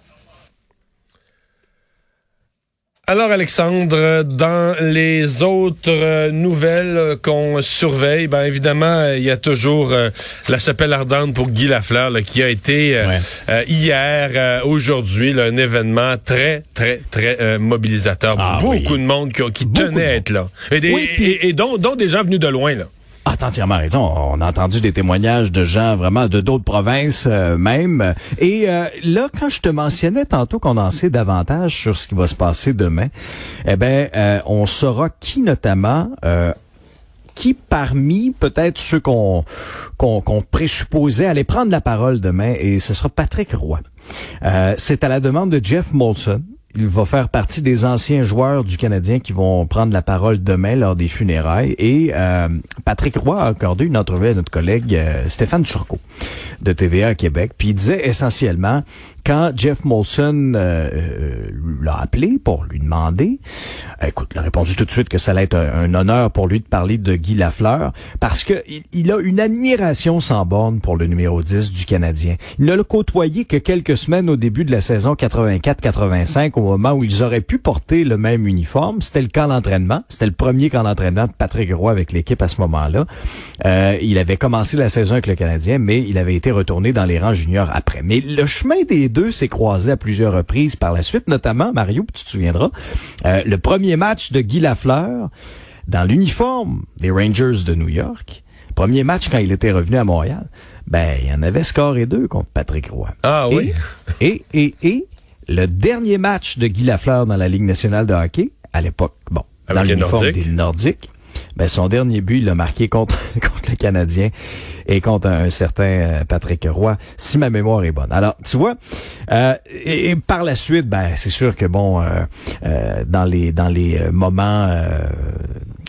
Alors, 3.12 3.30
Alexandre, 3.30 4.24
dans 4.24 4.74
les 4.80 5.44
autres 5.44 5.90
euh, 5.90 6.32
nouvelles 6.32 7.18
qu'on 7.22 7.62
surveille, 7.62 8.28
ben 8.28 8.46
évidemment, 8.46 9.12
il 9.14 9.22
y 9.24 9.30
a 9.30 9.36
toujours 9.36 9.92
euh, 9.92 10.12
la 10.48 10.60
chapelle 10.60 10.94
ardente 10.94 11.34
pour 11.34 11.50
Guy 11.50 11.68
Lafleur, 11.68 12.10
là, 12.10 12.22
qui 12.22 12.42
a 12.42 12.48
été 12.48 12.96
euh, 12.98 13.08
Ouais. 13.10 13.18
euh, 13.50 13.64
hier, 13.68 14.64
aujourd'hui, 14.66 15.36
un 15.38 15.58
événement 15.58 16.16
très, 16.24 16.64
très, 16.74 17.02
très 17.12 17.58
mobilisateur. 17.60 18.36
Ah 18.40 18.60
Beaucoup 18.62 18.94
oui. 18.94 19.02
de 19.02 19.06
monde 19.06 19.34
qui, 19.34 19.68
tenait 19.68 20.06
à 20.06 20.14
être 20.16 20.30
là. 20.30 20.48
Et, 20.72 20.80
des- 20.80 20.94
Oui, 20.94 21.10
et 21.20 21.52
dont, 21.52 21.76
dont 21.78 21.98
des 21.98 22.08
gens 22.08 22.24
venus 22.24 22.40
de 22.40 22.48
loin, 22.48 22.76
là. 22.76 22.86
Ah, 23.26 23.36
t'as 23.38 23.48
entièrement 23.48 23.78
raison. 23.78 24.00
On 24.00 24.42
a 24.42 24.48
entendu 24.48 24.82
des 24.82 24.94
témoignages 24.94 25.52
de 25.52 25.64
gens 25.64 25.96
vraiment 25.96 26.28
de 26.28 26.42
d'autres 26.42 26.64
provinces 26.64 27.28
euh, 27.30 27.56
même. 27.58 28.16
Et 28.40 28.68
euh, 28.68 28.86
là, 29.04 29.28
quand 29.40 29.50
je 29.50 29.60
te 29.62 29.70
mentionnais 29.70 30.26
tantôt 30.26 30.60
qu'on 30.60 30.78
en 30.78 30.90
sait 30.90 31.10
davantage 31.10 31.76
sur 31.76 31.98
ce 31.98 32.08
qui 32.08 32.16
va 32.16 32.26
se 32.26 32.36
passer 32.36 32.74
demain, 32.74 33.08
eh 33.68 33.76
ben, 33.76 34.10
euh, 34.16 34.40
on 34.46 34.66
saura 34.66 35.10
qui 35.10 35.42
notamment. 35.42 36.10
euh, 36.26 36.54
qui 37.34 37.54
parmi 37.54 38.32
peut-être 38.38 38.78
ceux 38.78 39.00
qu'on 39.00 39.46
qu'on 39.98 40.22
qu'on 40.22 40.42
présupposait 40.42 41.26
allaient 41.26 41.46
prendre 41.46 41.72
la 41.72 41.82
parole 41.82 42.20
demain 42.20 42.54
et 42.60 42.78
ce 42.80 42.94
sera 42.94 43.10
Patrick 43.10 43.54
Roy. 43.54 43.80
Euh, 44.44 44.76
c'est 44.78 45.04
à 45.04 45.08
la 45.08 45.20
demande 45.20 45.50
de 45.50 45.64
Jeff 45.64 45.94
Molson. 45.94 46.42
Il 46.76 46.88
va 46.88 47.06
faire 47.06 47.28
partie 47.28 47.62
des 47.62 47.84
anciens 47.84 48.24
joueurs 48.24 48.64
du 48.64 48.78
Canadien 48.78 49.20
qui 49.20 49.34
vont 49.34 49.66
prendre 49.66 49.92
la 49.92 50.02
parole 50.02 50.42
demain 50.42 50.76
lors 50.76 50.96
des 50.96 51.08
funérailles. 51.10 51.76
Et 51.78 52.12
euh, 52.14 52.48
Patrick 52.86 53.18
Roy 53.18 53.42
a 53.42 53.48
accordé 53.48 53.86
une 53.86 53.98
entrevue 53.98 54.30
à 54.30 54.34
notre 54.34 54.52
collègue 54.52 54.96
euh, 54.96 55.28
Stéphane 55.28 55.64
Turcot 55.64 56.00
de 56.62 56.72
TVA 56.72 57.08
à 57.10 57.16
Québec. 57.16 57.52
Puis 57.58 57.70
il 57.70 57.74
disait 57.74 58.08
essentiellement, 58.08 58.84
quand 59.26 59.52
Jeff 59.56 59.86
Molson 59.86 60.54
euh, 60.56 60.90
euh, 60.94 61.52
l'a 61.82 62.00
appelé 62.00 62.40
pour 62.44 62.64
lui 62.66 62.80
demander, 62.80 63.40
écoute, 64.06 64.30
il 64.34 64.40
a 64.40 64.42
répondu 64.42 64.76
tout 64.76 64.86
de 64.86 64.92
suite 64.92 65.10
que 65.10 65.18
ça 65.18 65.32
allait 65.32 65.44
être 65.44 65.58
un, 65.58 65.94
honneur 65.94 66.32
pour 66.32 66.48
lui 66.48 66.60
de 66.60 66.66
parler 66.66 66.98
de 66.98 67.16
Guy 67.16 67.36
Lafleur, 67.36 67.92
parce 68.20 68.44
que 68.44 68.64
il, 68.68 68.84
il 68.92 69.12
a 69.12 69.18
une 69.20 69.40
admiration 69.40 70.20
sans 70.20 70.46
borne 70.46 70.80
pour 70.82 70.98
le 70.98 71.08
numéro 71.08 71.42
10 71.42 71.72
du 71.72 71.86
Canadien. 71.86 72.36
Il 72.60 72.66
ne 72.66 72.74
l'a 72.74 72.84
côtoyé 72.84 73.46
que 73.46 73.58
quelques 73.58 73.98
semaines 73.98 74.30
au 74.30 74.36
début 74.36 74.66
de 74.66 74.72
la 74.72 74.82
saison 74.82 75.14
84-85, 75.14 76.52
au 76.56 76.62
moment 76.62 76.94
où 76.94 77.04
ils 77.04 77.24
auraient 77.24 77.42
pu 77.42 77.58
porter 77.58 78.04
le 78.04 78.18
même 78.18 78.48
uniforme. 78.48 79.02
C'était 79.02 79.22
le 79.22 79.28
camp 79.28 79.48
d'entraînement. 79.48 80.04
C'était 80.10 80.26
le 80.26 80.32
premier 80.32 80.70
camp 80.70 80.84
d'entraînement 80.84 81.28
de 81.28 81.32
Patrick 81.32 81.74
Roy 81.74 81.92
avec 81.92 82.12
l'équipe 82.12 82.42
à 82.42 82.48
ce 82.48 82.60
moment-là. 82.62 83.06
Euh, 83.66 83.98
il 84.02 84.18
avait 84.18 84.38
commencé 84.38 84.78
la 84.78 84.90
saison 84.90 85.14
avec 85.14 85.28
le 85.28 85.36
Canadien, 85.36 85.78
mais 85.78 86.02
il 86.02 86.18
avait 86.18 86.36
été 86.36 86.52
retourné 86.52 86.94
dans 86.94 87.06
les 87.06 87.20
rangs 87.20 87.34
juniors 87.34 87.70
après. 87.72 88.02
Mais 88.04 88.20
le 88.20 88.46
chemin 88.46 88.84
des 88.88 89.10
deux 89.12 89.32
s'est 89.32 89.48
croisé 89.48 89.92
à 89.92 89.98
plusieurs 89.98 90.34
reprises 90.34 90.76
par 90.76 90.92
la 90.94 91.04
suite, 91.04 91.28
notamment, 91.28 91.72
Mario, 91.74 92.06
tu 92.14 92.24
te 92.24 92.30
souviendras, 92.30 92.70
euh, 93.26 93.42
le 93.46 93.58
premier 93.58 93.96
match 93.98 94.32
de 94.32 94.42
Guy 94.42 94.60
Lafleur 94.60 95.30
dans 95.88 96.04
l'uniforme 96.08 96.84
des 97.00 97.12
Rangers 97.12 97.64
de 97.66 97.76
New 97.76 97.90
York. 97.90 98.44
Premier 98.76 99.04
match 99.04 99.30
quand 99.30 99.38
il 99.40 99.52
était 99.52 99.72
revenu 99.72 99.98
à 99.98 100.04
Montréal. 100.04 100.48
Ben, 100.88 101.18
il 101.22 101.28
y 101.30 101.34
en 101.34 101.44
avait 101.44 101.64
scoré 101.64 102.06
deux 102.06 102.28
contre 102.28 102.50
Patrick 102.54 102.90
Roy. 102.90 103.10
Ah 103.24 103.48
Et- 103.52 103.56
oui? 103.56 103.72
Et, 104.22 104.44
et, 104.54 104.76
et, 104.84 105.08
le 105.48 105.66
dernier 105.68 106.18
match 106.18 106.58
de 106.58 106.68
Guy 106.68 106.84
Lafleur 106.86 107.26
dans 107.26 107.36
la 107.38 107.48
Ligue 107.50 107.64
nationale 107.64 108.06
de 108.06 108.14
hockey, 108.14 108.52
à 108.74 108.82
l'époque, 108.82 109.16
bon, 109.30 109.44
Avec 109.68 109.84
dans 109.84 109.90
l'uniforme 109.90 110.24
Nordiques. 110.24 110.44
des 110.46 110.50
Nordiques, 110.52 111.10
ben, 111.56 111.68
son 111.68 111.88
dernier 111.88 112.22
but, 112.22 112.40
il 112.40 112.46
l'a 112.46 112.56
marqué 112.56 112.90
contre, 112.90 113.18
contre 113.34 113.70
le 113.70 113.76
Canadien 113.76 114.30
et 114.88 115.02
contre 115.02 115.28
un, 115.28 115.50
certain 115.50 115.84
euh, 115.84 116.24
Patrick 116.26 116.68
Roy, 116.70 116.98
si 117.18 117.38
ma 117.38 117.50
mémoire 117.50 117.84
est 117.84 117.92
bonne. 117.92 118.12
Alors, 118.12 118.36
tu 118.44 118.58
vois, 118.58 118.76
euh, 119.32 119.54
et, 119.86 120.16
par 120.16 120.44
la 120.44 120.56
suite, 120.56 120.88
ben, 120.88 121.12
c'est 121.16 121.30
sûr 121.30 121.56
que 121.56 121.66
bon, 121.66 122.02
euh, 122.02 122.24
euh, 122.66 123.04
dans 123.08 123.26
les 123.26 123.52
dans 123.52 123.70
les 123.70 123.98
euh, 123.98 124.12
moments 124.12 124.68
euh, 124.70 125.06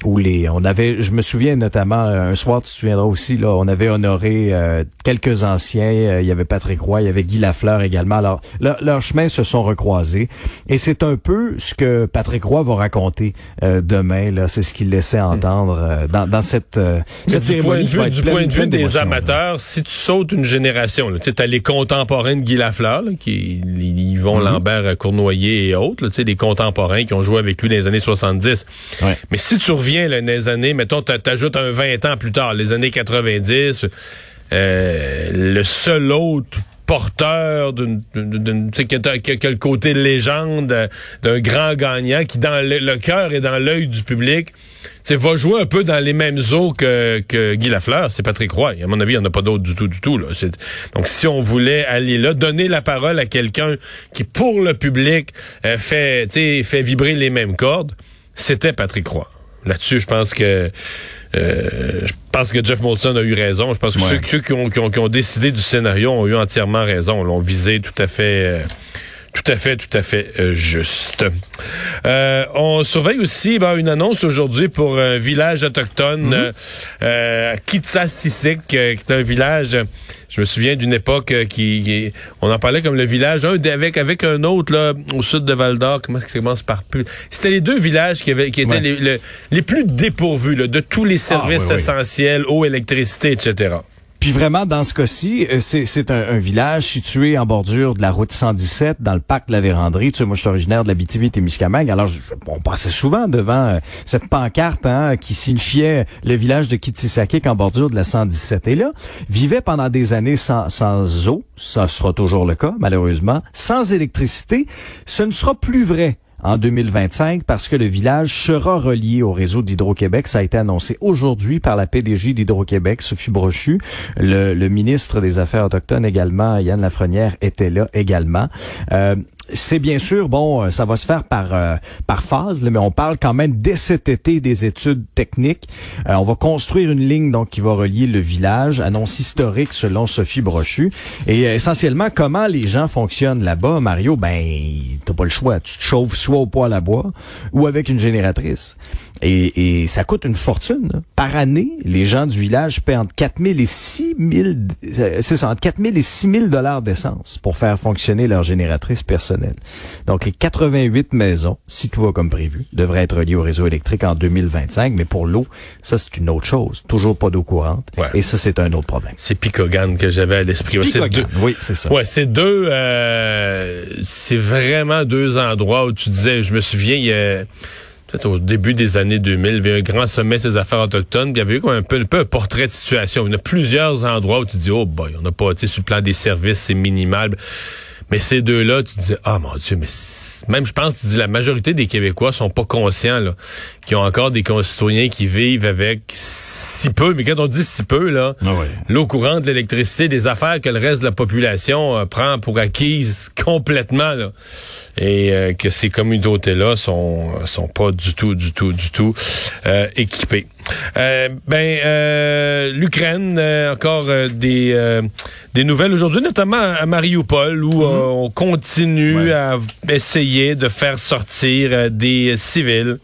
où 0.04 0.18
les, 0.18 0.48
on 0.48 0.64
avait, 0.64 1.00
je 1.00 1.12
me 1.12 1.22
souviens 1.22 1.56
notamment 1.56 2.02
un 2.04 2.34
soir, 2.34 2.62
tu 2.62 2.70
te 2.72 2.78
souviendras 2.78 3.04
aussi 3.04 3.36
là, 3.36 3.48
on 3.50 3.68
avait 3.68 3.88
honoré 3.88 4.48
euh, 4.52 4.84
quelques 5.04 5.44
anciens. 5.44 5.82
euh, 5.92 6.20
il 6.20 6.26
y 6.26 6.30
avait 6.30 6.44
Patrick 6.44 6.80
Roy, 6.80 7.02
il 7.02 7.06
y 7.06 7.08
avait 7.08 7.22
Guy 7.24 7.38
Lafleur 7.38 7.82
également. 7.82 8.16
Alors 8.16 8.40
leur- 8.60 8.82
leurs 8.82 9.02
chemins 9.02 9.28
se 9.28 9.42
sont 9.42 9.62
recroisés 9.62 10.28
et 10.68 10.78
c'est 10.78 11.02
un 11.02 11.16
peu 11.16 11.54
ce 11.58 11.74
que 11.74 12.06
Patrick 12.06 12.44
Roy 12.44 12.62
va 12.62 12.74
raconter 12.74 13.34
euh, 13.62 13.80
demain. 13.80 14.30
Là, 14.30 14.48
c'est 14.48 14.62
ce 14.62 14.72
qu'il 14.72 14.90
laissait 14.90 15.20
entendre 15.20 15.78
euh, 15.80 16.06
dans, 16.08 16.26
dans 16.26 16.42
cette, 16.42 16.78
euh, 16.78 17.00
cette 17.26 17.44
du 17.44 17.58
point 17.58 17.78
de 17.78 17.82
vue, 17.86 18.10
du 18.10 18.22
pleine- 18.22 18.34
point 18.34 18.46
de 18.46 18.52
vue 18.52 18.66
des 18.66 18.84
là. 18.94 19.02
amateurs, 19.02 19.60
si 19.60 19.82
tu 19.82 19.90
sautes 19.90 20.32
une 20.32 20.44
génération, 20.44 21.10
tu 21.12 21.18
sais, 21.22 21.32
t'as 21.32 21.46
les 21.46 21.60
contemporains 21.62 22.36
de 22.36 22.42
Guy 22.42 22.56
Lafleur, 22.56 23.02
là, 23.02 23.12
qui 23.18 23.60
Yvon 24.22 24.38
Mhm. 24.38 24.44
Lambert, 24.44 24.96
Cournoyer 24.98 25.68
et 25.68 25.74
autres, 25.74 26.04
là, 26.04 26.10
tu 26.10 26.16
sais, 26.16 26.24
des 26.24 26.36
contemporains 26.36 27.04
qui 27.04 27.12
ont 27.14 27.22
joué 27.22 27.38
avec 27.40 27.60
lui 27.60 27.68
dans 27.68 27.74
les 27.74 27.86
années 27.88 27.98
70. 28.00 28.66
Ouais. 29.02 29.18
Mais 29.30 29.38
si 29.38 29.58
tu 29.58 29.72
reviens 29.72 30.06
là, 30.08 30.20
dans 30.20 30.26
les 30.28 30.48
années, 30.48 30.74
mettons, 30.74 31.02
t'a- 31.02 31.18
t'ajoutes 31.18 31.56
un 31.56 31.70
20 31.72 32.04
ans 32.04 32.16
plus 32.16 32.30
tard, 32.32 32.54
les 32.54 32.72
années 32.72 32.90
90, 32.92 33.84
euh, 34.52 35.30
le 35.32 35.62
seul 35.64 36.12
autre 36.12 36.58
porteur 36.86 37.72
d'une 37.72 38.02
que, 38.12 39.34
que- 39.36 39.48
le 39.48 39.56
côté 39.56 39.94
légende 39.94 40.72
euh, 40.72 40.88
d'un 41.22 41.40
grand 41.40 41.74
gagnant 41.74 42.24
qui 42.24 42.38
dans 42.38 42.62
le, 42.66 42.78
le 42.78 42.96
cœur 42.98 43.32
et 43.32 43.40
dans 43.40 43.58
l'œil 43.58 43.86
du 43.88 44.02
public 44.02 44.48
tu 45.04 45.08
sais, 45.08 45.16
va 45.16 45.36
jouer 45.36 45.60
un 45.60 45.66
peu 45.66 45.84
dans 45.84 45.98
les 45.98 46.12
mêmes 46.12 46.38
eaux 46.52 46.72
que, 46.72 47.22
que 47.26 47.54
Guy 47.54 47.68
Lafleur, 47.68 48.10
c'est 48.10 48.22
Patrick 48.22 48.52
Roy. 48.52 48.74
À 48.82 48.86
mon 48.86 49.00
avis, 49.00 49.14
il 49.14 49.18
n'y 49.18 49.22
en 49.22 49.26
a 49.26 49.30
pas 49.30 49.42
d'autres 49.42 49.62
du 49.64 49.74
tout, 49.74 49.88
du 49.88 50.00
tout. 50.00 50.16
Là. 50.18 50.28
C'est- 50.34 50.56
Donc, 50.94 51.08
si 51.08 51.26
on 51.26 51.40
voulait 51.40 51.84
aller 51.86 52.18
là, 52.18 52.34
donner 52.34 52.68
la 52.68 52.82
parole 52.82 53.18
à 53.18 53.26
quelqu'un 53.26 53.76
qui, 54.14 54.24
pour 54.24 54.60
le 54.60 54.74
public, 54.74 55.30
euh, 55.66 55.76
fait, 55.78 56.26
tu 56.28 56.34
sais, 56.34 56.62
fait 56.62 56.82
vibrer 56.82 57.14
les 57.14 57.30
mêmes 57.30 57.56
cordes, 57.56 57.92
c'était 58.34 58.72
Patrick 58.72 59.06
Roy. 59.08 59.28
Là-dessus, 59.64 60.00
je 60.00 60.06
pense 60.06 60.34
que 60.34 60.70
euh, 61.34 62.00
je 62.04 62.12
pense 62.30 62.52
que 62.52 62.62
Jeff 62.64 62.80
Molson 62.80 63.16
a 63.16 63.22
eu 63.22 63.34
raison. 63.34 63.72
Je 63.72 63.78
pense 63.78 63.96
que 63.96 64.02
Ouais. 64.02 64.08
ceux, 64.22 64.28
ceux 64.28 64.40
qui, 64.40 64.52
ont, 64.52 64.68
qui, 64.70 64.78
ont, 64.80 64.90
qui 64.90 64.98
ont 64.98 65.08
décidé 65.08 65.50
du 65.50 65.60
scénario 65.60 66.10
ont 66.10 66.26
eu 66.26 66.34
entièrement 66.34 66.84
raison. 66.84 67.22
L'ont 67.22 67.38
visé 67.40 67.80
tout 67.80 67.94
à 68.02 68.06
fait. 68.06 68.22
euh, 68.22 68.62
tout 69.32 69.50
à 69.50 69.56
fait, 69.56 69.76
tout 69.76 69.96
à 69.96 70.02
fait 70.02 70.32
euh, 70.38 70.52
juste. 70.54 71.24
Euh, 72.06 72.44
on 72.54 72.84
surveille 72.84 73.18
aussi 73.18 73.58
ben, 73.58 73.76
une 73.76 73.88
annonce 73.88 74.24
aujourd'hui 74.24 74.68
pour 74.68 74.98
un 74.98 75.18
village 75.18 75.62
autochtone, 75.62 76.52
euh, 77.02 77.56
Kitsasisik, 77.66 78.60
euh, 78.74 78.94
qui 78.94 79.02
est 79.08 79.10
un 79.10 79.22
village. 79.22 79.76
Je 80.28 80.40
me 80.40 80.46
souviens 80.46 80.76
d'une 80.76 80.92
époque 80.94 81.30
euh, 81.30 81.44
qui, 81.44 81.82
qui- 81.84 82.12
on 82.40 82.50
en 82.50 82.58
parlait 82.58 82.80
comme 82.82 82.94
le 82.94 83.04
village 83.04 83.44
un 83.44 83.62
avec 83.64 83.96
avec 83.98 84.24
un 84.24 84.42
autre 84.44 84.72
là 84.72 84.92
au 85.14 85.22
sud 85.22 85.44
de 85.44 85.52
Val 85.52 85.78
d'Or. 85.78 86.00
Comment 86.02 86.18
est-ce 86.18 86.26
que 86.26 86.32
ça 86.32 86.38
commence 86.38 86.62
par 86.62 86.82
plus? 86.84 87.04
C'était 87.28 87.50
les 87.50 87.60
deux 87.60 87.78
villages 87.78 88.22
qui 88.22 88.30
avaient 88.30 88.50
qui 88.50 88.62
étaient 88.62 88.72
Ouais. 88.72 88.80
les, 88.80 88.96
le- 88.96 89.20
les 89.50 89.62
plus 89.62 89.84
dépourvus 89.84 90.54
là, 90.54 90.66
de 90.66 90.80
tous 90.80 91.04
les 91.04 91.18
services 91.18 91.64
oui, 91.64 91.68
oui. 91.70 91.74
essentiels, 91.76 92.44
eau, 92.46 92.64
électricité, 92.64 93.32
etc. 93.32 93.76
Puis 94.22 94.30
vraiment, 94.30 94.66
dans 94.66 94.84
ce 94.84 94.94
cas-ci, 94.94 95.48
euh, 95.50 95.58
c'est 95.58 96.10
un, 96.12 96.14
un 96.28 96.38
village 96.38 96.84
situé 96.84 97.36
en 97.36 97.44
bordure 97.44 97.94
de 97.94 98.02
la 98.02 98.12
route 98.12 98.30
117, 98.30 98.98
dans 99.00 99.14
le 99.14 99.20
parc 99.20 99.48
de 99.48 99.52
la 99.52 99.60
Vérandrie. 99.60 100.12
Tu 100.12 100.18
sais, 100.18 100.24
moi, 100.24 100.36
je 100.36 100.42
suis 100.42 100.48
originaire 100.48 100.84
de 100.84 100.88
la 100.88 100.94
BTB-Témiscamingue. 100.94 101.90
Alors, 101.90 102.06
je- 102.06 102.20
on 102.46 102.60
passait 102.60 102.90
souvent 102.92 103.26
devant 103.26 103.52
euh, 103.66 103.78
cette 104.06 104.28
pancarte 104.28 104.86
hein, 104.86 105.16
qui 105.16 105.34
signifiait 105.34 106.06
le 106.22 106.36
village 106.36 106.68
de 106.68 106.76
Kitsisakik 106.76 107.48
en 107.48 107.56
bordure 107.56 107.90
de 107.90 107.96
la 107.96 108.04
117. 108.04 108.68
Et 108.68 108.76
là, 108.76 108.92
vivait 109.28 109.60
pendant 109.60 109.88
des 109.88 110.12
années 110.12 110.36
sans, 110.36 110.68
sans 110.68 111.28
eau. 111.28 111.42
Ça 111.56 111.88
sera 111.88 112.12
toujours 112.12 112.46
le 112.46 112.54
cas, 112.54 112.74
malheureusement. 112.78 113.42
Sans 113.52 113.92
électricité, 113.92 114.66
ce 115.04 115.24
ne 115.24 115.32
sera 115.32 115.56
plus 115.56 115.82
vrai 115.82 116.16
en 116.42 116.58
2025 116.58 117.44
parce 117.44 117.68
que 117.68 117.76
le 117.76 117.86
village 117.86 118.34
sera 118.34 118.78
relié 118.78 119.22
au 119.22 119.32
réseau 119.32 119.62
d'Hydro-Québec. 119.62 120.28
Ça 120.28 120.38
a 120.38 120.42
été 120.42 120.58
annoncé 120.58 120.96
aujourd'hui 121.00 121.60
par 121.60 121.76
la 121.76 121.86
PDG 121.86 122.34
d'Hydro-Québec, 122.34 123.02
Sophie 123.02 123.30
Brochu. 123.30 123.78
Le, 124.16 124.68
ministre 124.68 125.20
des 125.20 125.38
Affaires 125.38 125.66
autochtones 125.66 126.04
également, 126.04 126.58
Yann 126.58 126.80
Lafrenière, 126.80 127.36
était 127.40 127.70
là 127.70 127.88
également. 127.92 128.48
Euh, 128.92 129.16
c'est 129.52 129.78
bien 129.78 129.98
sûr, 129.98 130.28
bon, 130.28 130.62
euh, 130.62 130.70
ça 130.70 130.84
va 130.84 130.96
se 130.96 131.06
faire 131.06 131.24
par 131.24 131.54
euh, 131.54 131.76
par 132.06 132.22
phase, 132.22 132.62
là, 132.62 132.70
mais 132.70 132.78
on 132.78 132.90
parle 132.90 133.18
quand 133.18 133.34
même 133.34 133.52
dès 133.52 133.76
cet 133.76 134.08
été 134.08 134.40
des 134.40 134.64
études 134.64 135.04
techniques. 135.14 135.68
Euh, 136.08 136.14
on 136.14 136.22
va 136.22 136.34
construire 136.34 136.90
une 136.90 137.06
ligne 137.06 137.30
donc 137.30 137.50
qui 137.50 137.60
va 137.60 137.74
relier 137.74 138.06
le 138.06 138.20
village, 138.20 138.80
annonce 138.80 139.18
historique 139.18 139.72
selon 139.72 140.06
Sophie 140.06 140.42
Brochu. 140.42 140.90
Et 141.26 141.46
euh, 141.46 141.54
essentiellement, 141.54 142.08
comment 142.14 142.46
les 142.46 142.66
gens 142.66 142.88
fonctionnent 142.88 143.42
là-bas, 143.42 143.80
Mario? 143.80 144.16
Ben, 144.16 144.44
t'as 145.04 145.14
pas 145.14 145.24
le 145.24 145.30
choix. 145.30 145.60
Tu 145.60 145.76
te 145.78 145.82
chauffes 145.82 146.14
soit 146.14 146.38
au 146.38 146.46
poêle 146.46 146.72
à 146.72 146.80
bois 146.80 147.10
ou 147.52 147.66
avec 147.66 147.88
une 147.88 147.98
génératrice. 147.98 148.76
Et, 149.24 149.82
et 149.82 149.86
ça 149.86 150.02
coûte 150.04 150.24
une 150.24 150.34
fortune. 150.34 150.88
là. 150.92 151.00
Par 151.14 151.36
année, 151.36 151.70
les 151.84 152.04
gens 152.04 152.26
du 152.26 152.40
village 152.40 152.80
paient 152.82 152.96
entre 152.96 153.14
4 153.14 153.40
000 153.40 153.58
et 153.60 153.66
6 153.66 154.16
000, 154.18 154.48
euh, 154.98 155.18
c'est 155.20 155.36
ça, 155.36 155.48
entre 155.48 155.60
4 155.60 155.80
000 155.80 155.94
et 155.96 156.02
6 156.02 156.30
000 156.30 156.46
dollars 156.48 156.82
d'essence 156.82 157.38
pour 157.38 157.56
faire 157.56 157.78
fonctionner 157.78 158.26
leur 158.26 158.42
génératrice 158.42 159.02
personnelle. 159.04 159.54
Donc, 160.06 160.24
les 160.24 160.32
88 160.32 161.12
maisons, 161.12 161.56
si 161.68 161.88
tout 161.88 162.02
va 162.02 162.12
comme 162.12 162.30
prévu, 162.30 162.64
devraient 162.72 163.04
être 163.04 163.16
reliées 163.18 163.36
au 163.36 163.42
réseau 163.42 163.66
électrique 163.66 164.02
en 164.02 164.14
2025. 164.16 164.92
Mais 164.94 165.04
pour 165.04 165.26
l'eau, 165.26 165.46
ça, 165.82 165.98
c'est 165.98 166.16
une 166.16 166.28
autre 166.28 166.46
chose. 166.46 166.82
Toujours 166.88 167.16
pas 167.16 167.30
d'eau 167.30 167.44
courante. 167.44 167.86
Ouais. 167.98 168.08
Et 168.14 168.22
ça, 168.22 168.38
c'est 168.38 168.58
un 168.58 168.72
autre 168.72 168.88
problème. 168.88 169.14
C'est 169.18 169.36
Picogan 169.36 169.96
que 169.96 170.10
j'avais 170.10 170.36
à 170.36 170.42
l'esprit. 170.42 170.78
C'est 170.84 171.08
deux- 171.08 171.26
Oui, 171.40 171.54
c'est 171.60 171.76
ça. 171.76 171.92
Ouais, 171.92 172.04
c'est 172.04 172.26
deux. 172.26 172.66
euh, 172.68 173.84
c'est 174.02 174.36
vraiment 174.36 175.04
deux 175.04 175.38
endroits 175.38 175.86
où 175.86 175.92
tu 175.92 176.10
disais. 176.10 176.42
Je 176.42 176.52
me 176.52 176.60
souviens, 176.60 176.96
il 176.96 177.04
y 177.04 177.12
a 177.12 177.44
peut-être 178.12 178.26
au 178.26 178.38
début 178.38 178.74
des 178.74 178.98
années 178.98 179.18
2000, 179.18 179.50
il 179.50 179.56
y 179.56 179.58
avait 179.58 179.78
un 179.78 179.82
grand 179.82 180.06
sommet 180.06 180.36
des 180.36 180.56
affaires 180.58 180.80
autochtones. 180.80 181.32
Puis 181.32 181.36
il 181.36 181.38
y 181.38 181.40
avait 181.40 181.56
eu 181.56 181.60
comme 181.60 181.70
un 181.70 181.82
peu, 181.82 181.98
un 181.98 182.04
peu 182.04 182.20
un 182.20 182.24
portrait 182.24 182.68
de 182.68 182.72
situation. 182.72 183.26
Il 183.26 183.32
y 183.32 183.34
a 183.34 183.38
plusieurs 183.38 184.04
endroits 184.04 184.40
où 184.40 184.44
tu 184.44 184.58
dis, 184.58 184.70
oh 184.70 184.84
boy, 184.84 185.14
on 185.18 185.22
n'a 185.22 185.32
pas, 185.32 185.54
tu 185.54 185.60
sais, 185.60 185.66
sur 185.66 185.80
le 185.80 185.84
plan 185.84 186.00
des 186.00 186.12
services, 186.12 186.60
c'est 186.60 186.74
minimal. 186.74 187.30
Mais 188.10 188.18
ces 188.18 188.42
deux-là, 188.42 188.82
tu 188.82 188.98
dis, 188.98 189.14
ah 189.24 189.38
mon 189.38 189.56
Dieu, 189.56 189.76
mais 189.76 189.86
même 190.48 190.66
je 190.66 190.72
pense, 190.72 191.00
tu 191.00 191.06
dis, 191.06 191.16
la 191.16 191.28
majorité 191.28 191.72
des 191.72 191.86
Québécois 191.86 192.30
sont 192.30 192.50
pas 192.50 192.66
conscients, 192.66 193.20
là, 193.20 193.34
qui 193.86 193.94
ont 193.94 194.02
encore 194.02 194.30
des 194.30 194.42
concitoyens 194.42 195.08
qui 195.08 195.26
vivent 195.26 195.64
avec 195.64 196.02
si 196.12 196.90
peu, 196.90 197.14
mais 197.14 197.24
quand 197.24 197.40
on 197.40 197.46
dit 197.46 197.64
si 197.64 197.82
peu, 197.84 198.10
là, 198.10 198.34
Ah 198.44 198.50
l'eau 198.90 199.06
courante, 199.06 199.46
l'électricité, 199.46 200.08
des 200.08 200.26
affaires 200.26 200.60
que 200.60 200.68
le 200.68 200.78
reste 200.78 201.00
de 201.00 201.06
la 201.06 201.12
population 201.12 201.96
euh, 201.96 202.04
prend 202.04 202.38
pour 202.38 202.58
acquises 202.58 203.30
complètement, 203.42 204.12
là. 204.12 204.32
Et 204.98 205.32
euh, 205.32 205.52
que 205.54 205.70
ces 205.70 205.88
communautés-là 205.88 206.76
sont 206.76 207.30
sont 207.46 207.66
pas 207.68 207.92
du 207.92 208.12
tout, 208.14 208.34
du 208.34 208.52
tout, 208.52 208.72
du 208.74 208.90
tout 208.90 209.14
euh, 209.66 209.86
équipées. 209.96 210.46
Euh, 210.98 211.30
ben, 211.48 211.78
euh, 211.84 212.72
l'Ukraine, 212.72 213.36
euh, 213.38 213.72
encore 213.72 214.04
euh, 214.08 214.28
des 214.28 214.72
euh, 214.74 215.00
des 215.54 215.64
nouvelles 215.64 215.92
aujourd'hui, 215.92 216.20
notamment 216.20 216.60
à 216.78 216.84
Mariupol, 216.86 217.64
où 217.64 217.82
euh, 217.82 218.04
on 218.06 218.30
continue 218.30 219.16
Ouais. 219.16 219.32
à 219.32 219.58
essayer 219.90 220.54
de 220.54 220.68
faire 220.68 220.98
sortir 220.98 221.90
des 221.90 222.36
civils. 222.36 222.98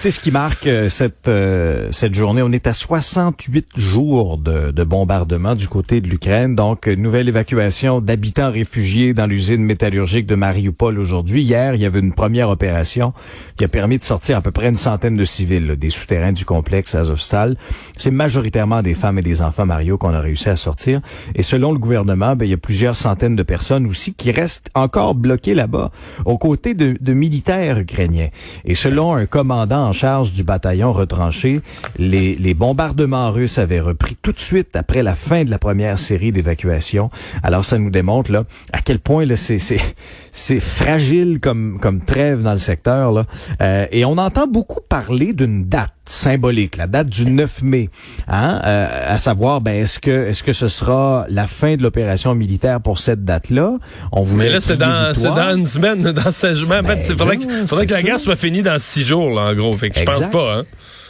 C'est 0.00 0.12
ce 0.12 0.20
qui 0.20 0.30
marque 0.30 0.68
euh, 0.68 0.88
cette 0.88 1.26
euh, 1.26 1.88
cette 1.90 2.14
journée. 2.14 2.40
On 2.40 2.52
est 2.52 2.68
à 2.68 2.72
68 2.72 3.70
jours 3.76 4.38
de, 4.38 4.70
de 4.70 4.84
bombardement 4.84 5.56
du 5.56 5.66
côté 5.66 6.00
de 6.00 6.06
l'Ukraine. 6.06 6.54
Donc, 6.54 6.86
nouvelle 6.86 7.28
évacuation 7.28 8.00
d'habitants 8.00 8.52
réfugiés 8.52 9.12
dans 9.12 9.26
l'usine 9.26 9.60
métallurgique 9.64 10.26
de 10.26 10.36
Mariupol 10.36 11.00
aujourd'hui. 11.00 11.42
Hier, 11.42 11.74
il 11.74 11.80
y 11.80 11.84
avait 11.84 11.98
une 11.98 12.12
première 12.12 12.48
opération 12.48 13.12
qui 13.56 13.64
a 13.64 13.68
permis 13.68 13.98
de 13.98 14.04
sortir 14.04 14.36
à 14.36 14.40
peu 14.40 14.52
près 14.52 14.68
une 14.68 14.76
centaine 14.76 15.16
de 15.16 15.24
civils 15.24 15.66
là, 15.66 15.74
des 15.74 15.90
souterrains 15.90 16.30
du 16.30 16.44
complexe 16.44 16.94
Azovstal. 16.94 17.56
C'est 17.96 18.12
majoritairement 18.12 18.82
des 18.82 18.94
femmes 18.94 19.18
et 19.18 19.22
des 19.22 19.42
enfants, 19.42 19.66
Mario, 19.66 19.98
qu'on 19.98 20.14
a 20.14 20.20
réussi 20.20 20.48
à 20.48 20.54
sortir. 20.54 21.00
Et 21.34 21.42
selon 21.42 21.72
le 21.72 21.78
gouvernement, 21.78 22.36
ben, 22.36 22.44
il 22.44 22.52
y 22.52 22.54
a 22.54 22.58
plusieurs 22.58 22.94
centaines 22.94 23.34
de 23.34 23.42
personnes 23.42 23.84
aussi 23.88 24.14
qui 24.14 24.30
restent 24.30 24.68
encore 24.76 25.16
bloquées 25.16 25.56
là-bas, 25.56 25.90
aux 26.24 26.38
côtés 26.38 26.74
de, 26.74 26.94
de 27.00 27.12
militaires 27.12 27.80
ukrainiens. 27.80 28.28
Et 28.64 28.76
selon 28.76 29.16
un 29.16 29.26
commandant 29.26 29.87
en 29.88 29.92
charge 29.92 30.32
du 30.32 30.44
bataillon 30.44 30.92
retranché, 30.92 31.60
les, 31.98 32.54
bombardements 32.54 33.30
russes 33.30 33.58
avaient 33.58 33.80
repris 33.80 34.16
tout 34.20 34.32
de 34.32 34.40
suite 34.40 34.76
après 34.76 35.02
la 35.02 35.14
fin 35.14 35.44
de 35.44 35.50
la 35.50 35.58
première 35.58 35.98
série 35.98 36.30
d'évacuations. 36.30 37.10
Alors 37.42 37.64
ça 37.64 37.78
nous 37.78 37.90
démontre 37.90 38.32
là 38.32 38.44
à 38.72 38.80
quel 38.80 38.98
point 38.98 39.24
là 39.24 39.36
c'est 39.36 39.58
c'est 39.58 40.60
fragile 40.60 41.40
comme 41.40 42.00
trêve 42.04 42.42
dans 42.42 42.52
le 42.52 42.58
secteur. 42.58 43.24
Euh, 43.60 43.86
et 43.90 44.04
on 44.04 44.18
entend 44.18 44.46
beaucoup 44.46 44.80
parler 44.86 45.32
d'une 45.32 45.64
date 45.64 45.97
symbolique, 46.08 46.76
la 46.76 46.86
date 46.86 47.08
du 47.08 47.26
9 47.26 47.62
mai, 47.62 47.90
hein, 48.26 48.60
euh, 48.64 49.14
à 49.14 49.18
savoir 49.18 49.60
ben 49.60 49.72
est-ce 49.82 49.98
que 49.98 50.28
est-ce 50.28 50.42
que 50.42 50.52
ce 50.52 50.68
sera 50.68 51.26
la 51.28 51.46
fin 51.46 51.76
de 51.76 51.82
l'opération 51.82 52.34
militaire 52.34 52.80
pour 52.80 52.98
cette 52.98 53.24
date-là? 53.24 53.78
On 54.12 54.22
voulait 54.22 54.46
Mais 54.46 54.52
là, 54.52 54.60
c'est 54.60 54.76
dans, 54.76 55.14
c'est 55.14 55.28
dans 55.28 55.56
une 55.56 55.66
semaine, 55.66 56.02
dans 56.12 56.30
16 56.30 56.56
jours. 56.56 56.72
En 56.72 56.76
fait, 56.76 56.82
Ben 56.82 56.98
il 56.98 57.16
faudrait, 57.16 57.36
là, 57.36 57.44
que, 57.44 57.66
faudrait 57.66 57.86
que 57.86 57.92
la 57.92 58.02
guerre 58.02 58.20
soit 58.20 58.36
finie 58.36 58.62
dans 58.62 58.78
six 58.78 59.04
jours, 59.04 59.30
là, 59.30 59.50
en 59.50 59.54
gros. 59.54 59.76
Fait 59.76 59.90
que 59.90 59.98
je 59.98 60.04
pense 60.04 60.26
pas, 60.30 60.58
hein. 60.58 60.64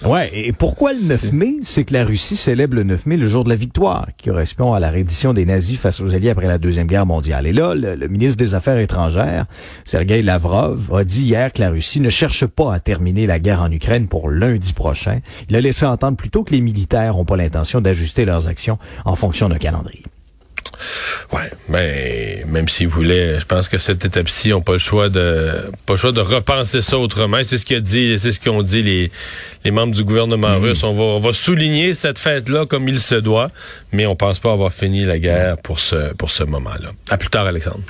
Ouais, 0.04 0.30
et 0.32 0.52
pourquoi 0.52 0.92
le 0.92 1.00
9 1.00 1.32
mai? 1.32 1.56
C'est 1.62 1.82
que 1.82 1.92
la 1.92 2.04
Russie 2.04 2.36
célèbre 2.36 2.76
le 2.76 2.84
9 2.84 3.06
mai 3.06 3.16
le 3.16 3.26
jour 3.26 3.42
de 3.42 3.48
la 3.48 3.56
victoire, 3.56 4.06
qui 4.16 4.28
correspond 4.28 4.72
à 4.72 4.78
la 4.78 4.90
reddition 4.90 5.34
des 5.34 5.44
nazis 5.44 5.76
face 5.76 6.00
aux 6.00 6.14
Alliés 6.14 6.30
après 6.30 6.46
la 6.46 6.58
Deuxième 6.58 6.86
Guerre 6.86 7.04
mondiale. 7.04 7.48
Et 7.48 7.52
là, 7.52 7.74
le, 7.74 8.06
ministre 8.06 8.36
des 8.36 8.54
Affaires 8.54 8.78
étrangères, 8.78 9.46
Sergei 9.84 10.22
Lavrov, 10.22 10.94
a 10.94 11.02
dit 11.02 11.24
hier 11.24 11.52
que 11.52 11.60
la 11.60 11.70
Russie 11.70 12.00
ne 12.00 12.10
cherche 12.10 12.46
pas 12.46 12.72
à 12.72 12.78
terminer 12.78 13.26
la 13.26 13.40
guerre 13.40 13.60
en 13.60 13.72
Ukraine 13.72 14.06
pour 14.06 14.30
lundi 14.30 14.72
prochain. 14.72 15.18
Il 15.48 15.56
a 15.56 15.60
laissé 15.60 15.84
entendre 15.84 16.16
plutôt 16.16 16.44
que 16.44 16.52
les 16.52 16.60
militaires 16.60 17.14
n'ont 17.14 17.24
pas 17.24 17.36
l'intention 17.36 17.80
d'ajuster 17.80 18.24
leurs 18.24 18.46
actions 18.46 18.78
en 19.04 19.16
fonction 19.16 19.48
d'un 19.48 19.58
calendrier. 19.58 20.04
Ouais, 21.32 21.50
mais 21.68 22.44
même 22.46 22.68
s'ils 22.68 22.88
voulaient, 22.88 23.38
je 23.38 23.44
pense 23.44 23.68
que 23.68 23.78
cette 23.78 24.04
étape-ci 24.04 24.50
n'ont 24.50 24.60
pas 24.60 24.74
le 24.74 24.78
choix 24.78 25.08
de 25.08 25.70
pas 25.86 25.94
le 25.94 25.98
choix 25.98 26.12
de 26.12 26.20
repenser 26.20 26.80
ça 26.82 26.98
autrement. 26.98 27.38
C'est 27.44 27.58
ce 27.58 27.66
qu'a 27.66 27.80
dit, 27.80 28.18
c'est 28.18 28.32
ce 28.32 28.40
qu'ont 28.40 28.62
dit 28.62 28.82
les, 28.82 29.10
les 29.64 29.70
membres 29.70 29.94
du 29.94 30.04
gouvernement 30.04 30.58
russe. 30.58 30.82
On 30.84 30.94
va, 30.94 31.02
on 31.02 31.20
va 31.20 31.32
souligner 31.32 31.94
cette 31.94 32.18
fête-là 32.18 32.66
comme 32.66 32.88
il 32.88 33.00
se 33.00 33.16
doit, 33.16 33.50
mais 33.92 34.06
on 34.06 34.16
pense 34.16 34.38
pas 34.38 34.52
avoir 34.52 34.72
fini 34.72 35.04
la 35.04 35.18
guerre 35.18 35.56
pour 35.58 35.80
ce 35.80 36.14
pour 36.14 36.30
ce 36.30 36.44
moment-là. 36.44 36.90
À 37.10 37.18
plus 37.18 37.28
tard, 37.30 37.46
Alexandre. 37.46 37.82